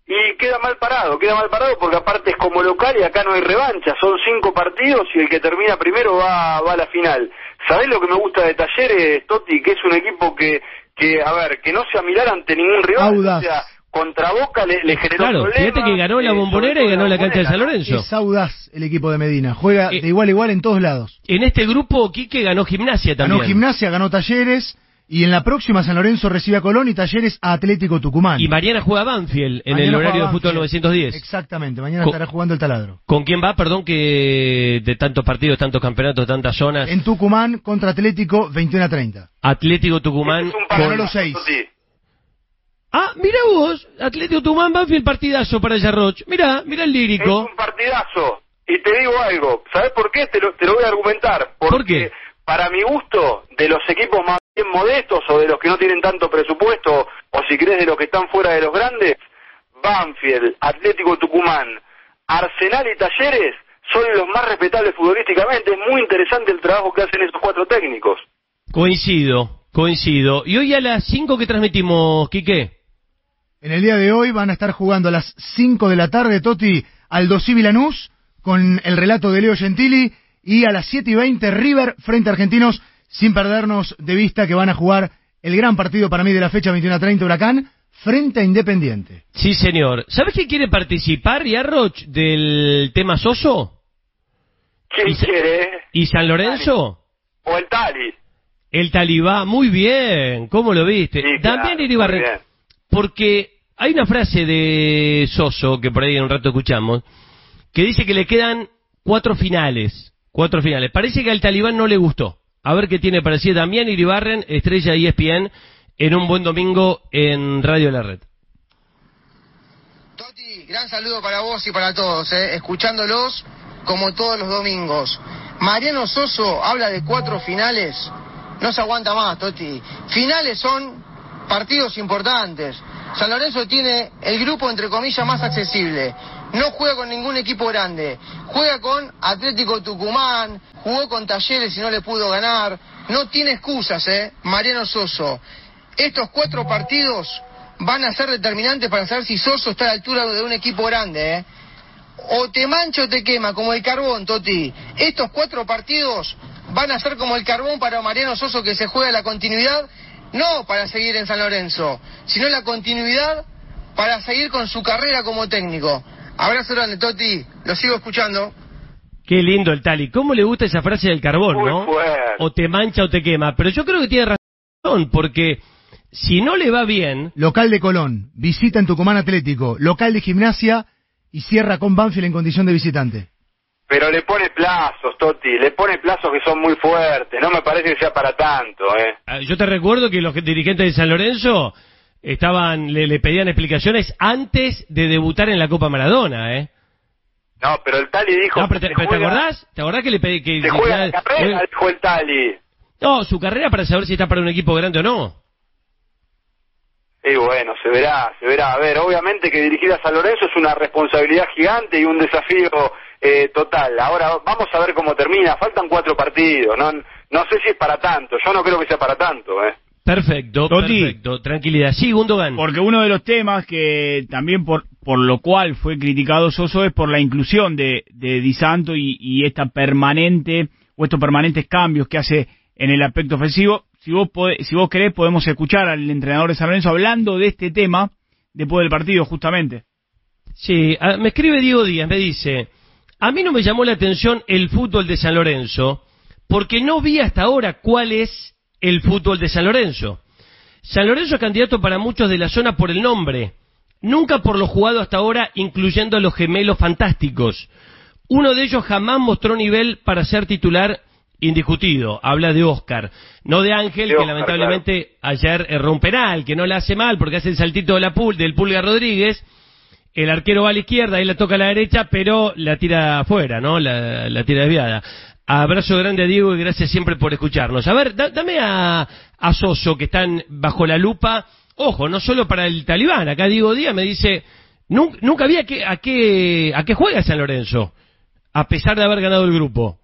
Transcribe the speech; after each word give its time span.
Y 0.05 0.35
queda 0.37 0.59
mal 0.59 0.77
parado, 0.77 1.17
queda 1.17 1.35
mal 1.35 1.49
parado 1.49 1.77
porque 1.79 1.95
aparte 1.97 2.31
es 2.31 2.35
como 2.37 2.61
local 2.61 2.95
y 2.99 3.03
acá 3.03 3.23
no 3.23 3.33
hay 3.33 3.41
revancha, 3.41 3.95
son 4.01 4.17
cinco 4.25 4.53
partidos 4.53 5.07
y 5.15 5.19
el 5.21 5.29
que 5.29 5.39
termina 5.39 5.77
primero 5.77 6.17
va, 6.17 6.59
va 6.61 6.73
a 6.73 6.77
la 6.77 6.87
final. 6.87 7.31
¿Sabés 7.67 7.87
lo 7.87 8.01
que 8.01 8.07
me 8.07 8.15
gusta 8.15 8.45
de 8.45 8.55
Talleres, 8.55 9.25
Totti? 9.27 9.61
Que 9.61 9.71
es 9.71 9.83
un 9.85 9.93
equipo 9.93 10.35
que, 10.35 10.61
que 10.95 11.21
a 11.23 11.31
ver, 11.33 11.61
que 11.61 11.71
no 11.71 11.83
se 11.91 11.97
amilar 11.99 12.27
ante 12.27 12.55
ningún 12.55 12.83
rival. 12.83 13.13
Audaz. 13.15 13.37
O 13.37 13.41
sea, 13.41 13.63
contra 13.93 14.31
Boca 14.33 14.65
le, 14.65 14.83
le 14.83 14.97
generó 14.97 15.17
Claro, 15.17 15.43
problemas. 15.43 15.71
fíjate 15.73 15.91
que 15.91 15.97
ganó 15.97 16.19
la 16.19 16.31
eh, 16.31 16.33
bombonera 16.33 16.81
y 16.83 16.89
ganó 16.89 17.07
la 17.07 17.17
cancha 17.17 17.39
de 17.39 17.45
San. 17.45 17.59
Lorenzo. 17.59 17.95
Es 17.97 18.11
audaz 18.11 18.69
el 18.73 18.81
equipo 18.83 19.11
de 19.11 19.17
Medina. 19.19 19.53
Juega 19.53 19.89
Eh, 19.91 20.01
de 20.01 20.07
igual 20.07 20.27
a 20.27 20.31
igual 20.31 20.49
en 20.49 20.61
todos 20.61 20.81
lados. 20.81 21.21
En 21.27 21.43
este 21.43 21.65
grupo, 21.67 22.11
Quique 22.11 22.41
ganó 22.41 22.65
gimnasia 22.65 23.15
también. 23.15 23.37
Ganó 23.37 23.47
Gimnasia, 23.47 23.89
ganó 23.91 24.09
Talleres. 24.09 24.75
Y 25.05 25.25
en 25.25 25.31
la 25.31 25.43
próxima 25.43 25.83
San 25.83 25.95
Lorenzo 25.95 26.29
recibe 26.29 26.57
a 26.57 26.61
Colón 26.61 26.87
y 26.87 26.93
Talleres 26.93 27.37
a 27.41 27.51
Atlético 27.53 27.99
Tucumán. 27.99 28.39
Y 28.39 28.47
mañana 28.47 28.79
juega 28.81 29.03
Banfield 29.03 29.61
en 29.65 29.73
Mañana 29.73 29.89
el 29.89 29.95
horario 29.95 30.21
de 30.23 30.27
fútbol 30.31 30.55
Banfield. 30.57 30.83
910. 30.85 31.15
Exactamente, 31.15 31.81
mañana 31.81 32.03
Co- 32.05 32.09
estará 32.09 32.25
jugando 32.25 32.53
el 32.53 32.59
taladro. 32.59 32.99
¿Con 33.05 33.23
quién 33.25 33.43
va? 33.43 33.53
Perdón, 33.55 33.83
que 33.83 34.81
de 34.83 34.95
tantos 34.95 35.23
partidos, 35.25 35.59
tantos 35.59 35.81
campeonatos, 35.81 36.25
tantas 36.25 36.55
zonas. 36.55 36.89
En 36.89 37.03
Tucumán 37.03 37.59
contra 37.59 37.89
Atlético, 37.91 38.49
21 38.49 38.85
a 38.85 38.89
30. 38.89 39.29
Atlético 39.41 40.01
Tucumán. 40.01 40.47
Es 40.47 40.53
un 40.53 40.61
Ganó 40.61 40.67
partidazo, 40.69 40.95
los 41.03 41.11
seis. 41.11 41.33
Totti. 41.33 41.53
Ah, 42.95 43.11
mira 43.15 43.39
vos, 43.51 43.87
Atlético 43.99 44.41
Tucumán, 44.43 44.71
Banfield, 44.71 45.03
partidazo 45.03 45.59
para 45.59 45.77
Yarroch. 45.77 46.21
Mira, 46.27 46.61
mira 46.65 46.83
el 46.83 46.91
Es 46.91 46.95
lírico. 46.95 47.39
un 47.49 47.55
partidazo. 47.55 48.41
Y 48.67 48.77
te 48.83 48.99
digo 48.99 49.17
algo, 49.19 49.63
¿sabes 49.73 49.91
por 49.91 50.11
qué? 50.11 50.27
Te 50.27 50.39
lo, 50.39 50.53
te 50.53 50.65
lo 50.67 50.75
voy 50.75 50.83
a 50.83 50.89
argumentar. 50.89 51.55
Porque 51.57 51.75
¿Por 51.75 51.85
qué? 51.85 52.11
para 52.45 52.69
mi 52.69 52.81
gusto, 52.83 53.45
de 53.57 53.67
los 53.67 53.79
equipos 53.89 54.19
más 54.25 54.37
bien 54.55 54.67
modestos 54.69 55.21
o 55.27 55.39
de 55.39 55.47
los 55.47 55.59
que 55.59 55.69
no 55.69 55.77
tienen 55.77 56.01
tanto 56.01 56.29
presupuesto, 56.29 57.07
o 57.31 57.41
si 57.49 57.57
crees 57.57 57.79
de 57.79 57.85
los 57.87 57.97
que 57.97 58.03
están 58.05 58.29
fuera 58.29 58.51
de 58.51 58.61
los 58.61 58.71
grandes, 58.71 59.15
Banfield, 59.81 60.55
Atlético 60.59 61.17
Tucumán, 61.17 61.67
Arsenal 62.27 62.85
y 62.93 62.97
Talleres 62.97 63.55
son 63.91 64.03
los 64.15 64.27
más 64.27 64.47
respetables 64.47 64.93
futbolísticamente. 64.95 65.71
Es 65.71 65.79
muy 65.89 66.01
interesante 66.01 66.51
el 66.51 66.61
trabajo 66.61 66.93
que 66.93 67.01
hacen 67.01 67.21
esos 67.21 67.41
cuatro 67.41 67.65
técnicos. 67.65 68.19
Coincido, 68.71 69.65
coincido. 69.73 70.43
¿Y 70.45 70.57
hoy 70.57 70.73
a 70.73 70.79
las 70.81 71.03
5 71.05 71.37
que 71.37 71.45
transmitimos, 71.47 72.29
Quique? 72.29 72.82
En 73.63 73.71
el 73.71 73.81
día 73.81 73.95
de 73.95 74.11
hoy 74.11 74.31
van 74.31 74.49
a 74.49 74.53
estar 74.53 74.71
jugando 74.71 75.07
a 75.07 75.11
las 75.13 75.33
5 75.55 75.87
de 75.87 75.95
la 75.95 76.09
tarde, 76.09 76.41
Toti, 76.41 76.83
Aldo 77.09 77.39
Civi 77.39 77.61
Lanús, 77.61 78.11
con 78.41 78.81
el 78.83 78.97
relato 78.97 79.31
de 79.31 79.39
Leo 79.39 79.55
Gentili, 79.55 80.11
y 80.43 80.65
a 80.65 80.73
las 80.73 80.85
7 80.87 81.09
y 81.09 81.15
20 81.15 81.49
River 81.49 81.95
frente 81.99 82.29
a 82.29 82.33
Argentinos, 82.33 82.81
sin 83.07 83.33
perdernos 83.33 83.95
de 83.99 84.15
vista 84.15 84.47
que 84.47 84.53
van 84.53 84.67
a 84.67 84.73
jugar 84.73 85.11
el 85.41 85.55
gran 85.55 85.77
partido 85.77 86.09
para 86.09 86.25
mí 86.25 86.33
de 86.33 86.41
la 86.41 86.49
fecha 86.49 86.73
21 86.73 86.93
a 86.93 86.99
30 86.99 87.23
Huracán, 87.23 87.71
frente 88.03 88.41
a 88.41 88.43
Independiente. 88.43 89.23
Sí, 89.33 89.53
señor. 89.53 90.03
¿Sabes 90.09 90.33
quién 90.33 90.49
quiere 90.49 90.67
participar, 90.67 91.45
Yarroch, 91.45 91.99
del 92.07 92.91
tema 92.93 93.15
Soso? 93.15 93.79
¿Quién 94.89 95.07
¿Y, 95.07 95.15
quiere? 95.15 95.69
¿Y 95.93 96.05
San 96.07 96.27
Lorenzo? 96.27 96.99
O 97.45 97.57
el 97.57 97.69
Tali. 97.69 98.13
El 98.71 98.91
Talibá, 98.91 99.45
muy 99.45 99.69
bien. 99.69 100.49
¿Cómo 100.49 100.73
lo 100.73 100.83
viste? 100.83 101.21
Sí, 101.21 101.41
También 101.41 101.77
claro, 101.77 102.09
muy 102.09 102.19
bien. 102.19 102.39
Porque 102.89 103.52
hay 103.83 103.91
una 103.91 104.05
frase 104.05 104.45
de 104.45 105.27
Soso, 105.29 105.81
que 105.81 105.91
por 105.91 106.03
ahí 106.03 106.15
en 106.15 106.23
un 106.23 106.29
rato 106.29 106.47
escuchamos, 106.47 107.03
que 107.73 107.83
dice 107.83 108.05
que 108.05 108.13
le 108.13 108.25
quedan 108.25 108.69
cuatro 109.03 109.35
finales. 109.35 110.13
Cuatro 110.31 110.61
finales. 110.61 110.89
Parece 110.89 111.21
que 111.21 111.29
al 111.29 111.41
talibán 111.41 111.75
no 111.75 111.85
le 111.85 111.97
gustó. 111.97 112.37
A 112.63 112.73
ver 112.75 112.87
qué 112.87 112.97
tiene 112.97 113.21
para 113.21 113.35
decir 113.35 113.53
Damián 113.53 113.89
Iribarren, 113.89 114.45
estrella 114.47 114.93
E 114.93 115.09
ESPN, 115.09 115.51
en 115.97 116.15
un 116.15 116.29
buen 116.29 116.43
domingo 116.43 117.01
en 117.11 117.61
Radio 117.61 117.91
La 117.91 118.03
Red. 118.03 118.19
Toti, 120.15 120.63
gran 120.63 120.87
saludo 120.87 121.21
para 121.21 121.41
vos 121.41 121.67
y 121.67 121.71
para 121.73 121.93
todos, 121.93 122.31
eh, 122.31 122.55
escuchándolos 122.55 123.43
como 123.83 124.13
todos 124.13 124.39
los 124.39 124.47
domingos. 124.47 125.19
Mariano 125.59 126.07
Soso 126.07 126.63
habla 126.63 126.89
de 126.89 127.03
cuatro 127.03 127.41
finales, 127.41 128.09
no 128.61 128.71
se 128.71 128.79
aguanta 128.79 129.13
más, 129.13 129.37
Toti. 129.37 129.81
Finales 130.07 130.57
son 130.57 131.03
partidos 131.47 131.97
importantes. 131.97 132.75
San 133.17 133.29
Lorenzo 133.29 133.67
tiene 133.67 134.11
el 134.21 134.39
grupo, 134.39 134.69
entre 134.69 134.89
comillas, 134.89 135.25
más 135.25 135.41
accesible. 135.41 136.13
No 136.53 136.71
juega 136.71 136.95
con 136.95 137.09
ningún 137.09 137.37
equipo 137.37 137.67
grande. 137.67 138.17
Juega 138.47 138.79
con 138.79 139.11
Atlético 139.21 139.81
Tucumán, 139.81 140.61
jugó 140.83 141.09
con 141.09 141.25
Talleres 141.25 141.75
y 141.77 141.79
no 141.79 141.89
le 141.89 142.01
pudo 142.01 142.29
ganar. 142.29 142.77
No 143.09 143.27
tiene 143.27 143.51
excusas, 143.51 144.07
¿eh? 144.07 144.33
Mariano 144.43 144.85
Soso. 144.85 145.39
Estos 145.97 146.29
cuatro 146.29 146.67
partidos 146.67 147.27
van 147.79 148.03
a 148.03 148.13
ser 148.13 148.29
determinantes 148.29 148.89
para 148.89 149.05
saber 149.07 149.25
si 149.25 149.37
Soso 149.37 149.71
está 149.71 149.85
a 149.85 149.87
la 149.87 149.93
altura 149.93 150.25
de 150.25 150.43
un 150.43 150.51
equipo 150.51 150.83
grande, 150.85 151.37
¿eh? 151.37 151.45
O 152.29 152.49
te 152.49 152.65
mancha 152.67 153.03
o 153.03 153.09
te 153.09 153.23
quema, 153.23 153.53
como 153.53 153.73
el 153.73 153.81
carbón, 153.81 154.25
Toti. 154.25 154.73
Estos 154.95 155.31
cuatro 155.31 155.65
partidos 155.65 156.35
van 156.69 156.91
a 156.91 156.99
ser 156.99 157.17
como 157.17 157.35
el 157.35 157.43
carbón 157.43 157.79
para 157.79 158.01
Mariano 158.01 158.35
Soso 158.35 158.63
que 158.63 158.75
se 158.75 158.87
juega 158.87 159.11
la 159.11 159.23
continuidad, 159.23 159.87
no 160.33 160.65
para 160.67 160.87
seguir 160.87 161.15
en 161.15 161.25
San 161.25 161.39
Lorenzo, 161.39 161.99
sino 162.25 162.49
la 162.49 162.63
continuidad 162.63 163.45
para 163.95 164.21
seguir 164.21 164.49
con 164.49 164.67
su 164.67 164.81
carrera 164.83 165.23
como 165.23 165.47
técnico. 165.47 166.03
Abrazo 166.37 166.73
grande, 166.73 166.97
Toti. 166.97 167.45
Lo 167.65 167.75
sigo 167.75 167.95
escuchando. 167.95 168.53
Qué 169.25 169.41
lindo 169.41 169.71
el 169.71 169.81
Tali. 169.81 170.09
¿Cómo 170.09 170.33
le 170.33 170.43
gusta 170.43 170.65
esa 170.65 170.81
frase 170.81 171.09
del 171.09 171.21
carbón, 171.21 171.57
Muy 171.57 171.69
no? 171.69 171.85
fuerte. 171.85 172.19
O 172.39 172.51
te 172.51 172.67
mancha 172.67 173.03
o 173.03 173.09
te 173.09 173.21
quema. 173.21 173.55
Pero 173.55 173.69
yo 173.69 173.85
creo 173.85 174.01
que 174.01 174.07
tiene 174.07 174.35
razón, 174.83 175.09
porque 175.09 175.59
si 176.11 176.41
no 176.41 176.57
le 176.57 176.69
va 176.71 176.83
bien, 176.85 177.31
Local 177.35 177.69
de 177.69 177.79
Colón, 177.79 178.31
visita 178.35 178.79
en 178.79 178.85
Tucumán 178.87 179.17
Atlético, 179.17 179.77
local 179.79 180.13
de 180.13 180.21
Gimnasia 180.21 180.85
y 181.31 181.41
cierra 181.41 181.77
con 181.77 181.95
Banfield 181.95 182.25
en 182.25 182.33
condición 182.33 182.65
de 182.65 182.73
visitante. 182.73 183.29
Pero 183.93 184.09
le 184.09 184.23
pone 184.23 184.49
plazos, 184.49 185.15
Totti, 185.19 185.49
le 185.59 185.69
pone 185.69 185.99
plazos 185.99 186.31
que 186.31 186.39
son 186.43 186.59
muy 186.59 186.75
fuertes. 186.77 187.39
No 187.39 187.51
me 187.51 187.61
parece 187.61 187.93
que 187.93 187.99
sea 187.99 188.11
para 188.11 188.35
tanto, 188.35 188.85
¿eh? 188.97 189.17
Ah, 189.27 189.39
Yo 189.39 189.55
te 189.55 189.67
recuerdo 189.67 190.09
que 190.09 190.19
los 190.19 190.33
dirigentes 190.33 190.87
de 190.87 190.91
San 190.93 191.09
Lorenzo 191.09 191.75
estaban, 192.23 192.91
le, 192.91 193.05
le 193.05 193.19
pedían 193.19 193.47
explicaciones 193.49 194.15
antes 194.17 194.83
de 194.89 195.07
debutar 195.07 195.47
en 195.49 195.59
la 195.59 195.67
Copa 195.67 195.89
Maradona, 195.89 196.57
¿eh? 196.57 196.69
No, 197.61 197.77
pero 197.85 197.97
el 197.99 198.09
Tali 198.09 198.35
dijo... 198.35 198.59
No, 198.61 198.67
pero 198.67 198.79
te, 198.79 198.87
¿te 198.87 198.95
juega- 198.95 199.27
acordás? 199.27 199.67
¿Te 199.75 199.81
acordás 199.83 200.01
que 200.03 200.09
le 200.11 200.19
pedí 200.19 200.41
que... 200.41 200.55
Se 200.59 200.61
que- 200.63 200.69
juega 200.71 200.97
la 201.05 201.11
carrera, 201.21 201.59
eh, 201.61 201.67
dijo 201.69 201.89
el 201.89 201.99
Tali. 201.99 202.57
no, 202.99 203.23
su 203.23 203.39
carrera 203.39 203.69
para 203.69 203.85
saber 203.85 204.07
si 204.07 204.13
está 204.13 204.25
para 204.27 204.41
un 204.41 204.47
equipo 204.47 204.73
grande 204.73 204.99
o 204.99 205.03
no. 205.03 205.35
Y 207.25 207.35
bueno, 207.35 207.73
se 207.81 207.89
verá, 207.89 208.33
se 208.39 208.45
verá. 208.45 208.73
A 208.73 208.79
ver, 208.79 208.97
obviamente 208.97 209.49
que 209.49 209.61
dirigir 209.61 209.93
a 209.93 210.01
San 210.01 210.13
Lorenzo 210.13 210.45
es 210.45 210.55
una 210.57 210.75
responsabilidad 210.75 211.45
gigante 211.55 211.99
y 211.99 212.03
un 212.05 212.17
desafío 212.19 212.69
eh, 213.23 213.49
total. 213.53 213.97
Ahora 213.99 214.31
vamos 214.45 214.67
a 214.71 214.79
ver 214.79 214.93
cómo 214.93 215.15
termina. 215.15 215.55
Faltan 215.57 215.87
cuatro 215.87 216.15
partidos. 216.15 216.77
No, 216.77 216.91
no 216.91 217.43
sé 217.49 217.57
si 217.63 217.69
es 217.69 217.75
para 217.77 217.97
tanto. 217.97 218.35
Yo 218.45 218.51
no 218.53 218.61
creo 218.63 218.79
que 218.79 218.85
sea 218.87 218.97
para 218.97 219.15
tanto, 219.15 219.63
¿eh? 219.63 219.73
Perfecto, 220.03 220.67
Toti. 220.67 220.99
perfecto. 220.99 221.41
Tranquilidad. 221.41 221.93
Sí, 221.93 222.11
Gundogan. 222.11 222.57
Porque 222.57 222.81
uno 222.81 223.01
de 223.01 223.07
los 223.09 223.23
temas 223.23 223.65
que 223.65 224.25
también 224.29 224.65
por, 224.65 224.83
por 225.01 225.17
lo 225.17 225.37
cual 225.39 225.75
fue 225.75 225.97
criticado 225.97 226.51
Soso 226.51 226.83
es 226.83 226.91
por 226.91 227.07
la 227.09 227.21
inclusión 227.21 227.77
de, 227.77 228.03
de 228.11 228.41
Di 228.41 228.53
Santo 228.53 228.95
y, 228.97 229.15
y 229.19 229.45
esta 229.45 229.67
permanente 229.67 230.67
o 230.97 231.05
estos 231.05 231.19
permanentes 231.21 231.67
cambios 231.69 232.09
que 232.09 232.17
hace 232.17 232.47
en 232.75 232.89
el 232.89 233.01
aspecto 233.01 233.35
ofensivo. 233.35 233.85
Si 233.99 234.11
vos 234.11 234.27
pode- 234.29 234.61
si 234.65 234.75
vos 234.75 234.89
querés 234.89 235.13
podemos 235.13 235.47
escuchar 235.47 235.87
al 235.87 236.09
entrenador 236.09 236.49
de 236.49 236.55
San 236.55 236.67
Lorenzo 236.67 236.89
hablando 236.89 237.37
de 237.37 237.47
este 237.47 237.71
tema 237.71 238.11
después 238.53 238.83
del 238.83 238.89
partido 238.89 239.23
justamente. 239.23 239.83
Sí, 240.53 240.97
ah, 240.99 241.15
me 241.17 241.29
escribe 241.29 241.61
Diego 241.61 241.83
Díaz, 241.85 242.07
me 242.09 242.17
dice, 242.17 242.67
a 243.23 243.31
mí 243.31 243.41
no 243.41 243.53
me 243.53 243.63
llamó 243.63 243.85
la 243.85 243.93
atención 243.93 244.43
el 244.49 244.67
fútbol 244.67 245.07
de 245.07 245.15
San 245.15 245.35
Lorenzo, 245.35 246.03
porque 246.45 246.81
no 246.81 246.99
vi 246.99 247.21
hasta 247.21 247.43
ahora 247.43 247.79
cuál 247.81 248.11
es 248.11 248.53
el 248.81 248.99
fútbol 248.99 249.39
de 249.39 249.47
San 249.47 249.63
Lorenzo. 249.63 250.19
San 250.81 251.07
Lorenzo 251.07 251.35
es 251.35 251.39
candidato 251.39 251.79
para 251.79 251.97
muchos 251.97 252.29
de 252.29 252.37
la 252.37 252.49
zona 252.49 252.75
por 252.75 252.91
el 252.91 253.01
nombre, 253.01 253.53
nunca 254.01 254.39
por 254.39 254.59
lo 254.59 254.67
jugado 254.67 254.99
hasta 254.99 255.15
ahora, 255.15 255.51
incluyendo 255.55 256.17
a 256.17 256.19
los 256.19 256.35
gemelos 256.35 256.77
fantásticos. 256.77 257.69
Uno 258.27 258.53
de 258.53 258.63
ellos 258.63 258.83
jamás 258.83 259.21
mostró 259.21 259.55
nivel 259.55 259.99
para 260.03 260.25
ser 260.25 260.45
titular 260.45 260.99
indiscutido. 261.39 262.19
Habla 262.23 262.51
de 262.51 262.65
Oscar, 262.65 263.09
no 263.45 263.61
de 263.61 263.71
Ángel, 263.71 264.09
De 264.09 264.15
que 264.15 264.21
Oscar, 264.21 264.35
lamentablemente 264.35 265.11
ayer 265.21 265.65
erró 265.69 265.93
un 265.93 266.01
penal, 266.01 266.43
que 266.43 266.57
no 266.57 266.65
le 266.65 266.75
hace 266.75 266.93
mal 266.97 267.17
porque 267.17 267.37
hace 267.37 267.47
el 267.47 267.55
saltito 267.55 267.93
de 267.93 268.01
la 268.01 268.13
pul 268.13 268.35
del 268.35 268.53
Pulga 268.53 268.81
Rodríguez. 268.81 269.41
El 270.13 270.29
arquero 270.29 270.63
va 270.63 270.69
a 270.69 270.73
la 270.73 270.79
izquierda, 270.79 271.17
ahí 271.17 271.25
la 271.25 271.35
toca 271.35 271.55
a 271.55 271.57
la 271.57 271.65
derecha, 271.67 272.07
pero 272.09 272.53
la 272.55 272.77
tira 272.77 273.19
afuera, 273.19 273.59
¿no? 273.59 273.79
La, 273.79 274.29
la 274.29 274.43
tira 274.43 274.61
desviada. 274.61 275.01
Abrazo 275.47 275.97
grande 275.97 276.23
a 276.23 276.27
Diego 276.27 276.55
y 276.55 276.59
gracias 276.59 276.91
siempre 276.91 277.15
por 277.15 277.33
escucharnos. 277.33 277.87
A 277.87 277.93
ver, 277.93 278.15
da- 278.15 278.29
dame 278.29 278.57
a, 278.59 279.07
Soso, 279.53 279.97
que 279.97 280.05
están 280.05 280.43
bajo 280.49 280.85
la 280.85 280.97
lupa. 280.97 281.45
Ojo, 281.75 282.07
no 282.07 282.19
solo 282.19 282.47
para 282.47 282.65
el 282.67 282.85
talibán. 282.85 283.27
Acá 283.27 283.47
Diego 283.47 283.73
Díaz 283.73 283.93
me 283.93 284.03
dice, 284.03 284.43
"Nun- 284.89 285.17
nunca 285.21 285.47
vi 285.47 285.57
a 285.57 285.65
qué, 285.65 285.83
a 285.83 285.97
qué, 285.97 286.71
a 286.75 286.83
qué 286.85 286.93
juega 286.93 287.23
San 287.23 287.39
Lorenzo, 287.39 287.91
a 288.53 288.67
pesar 288.67 288.95
de 288.95 289.03
haber 289.03 289.19
ganado 289.19 289.43
el 289.45 289.53
grupo. 289.53 289.97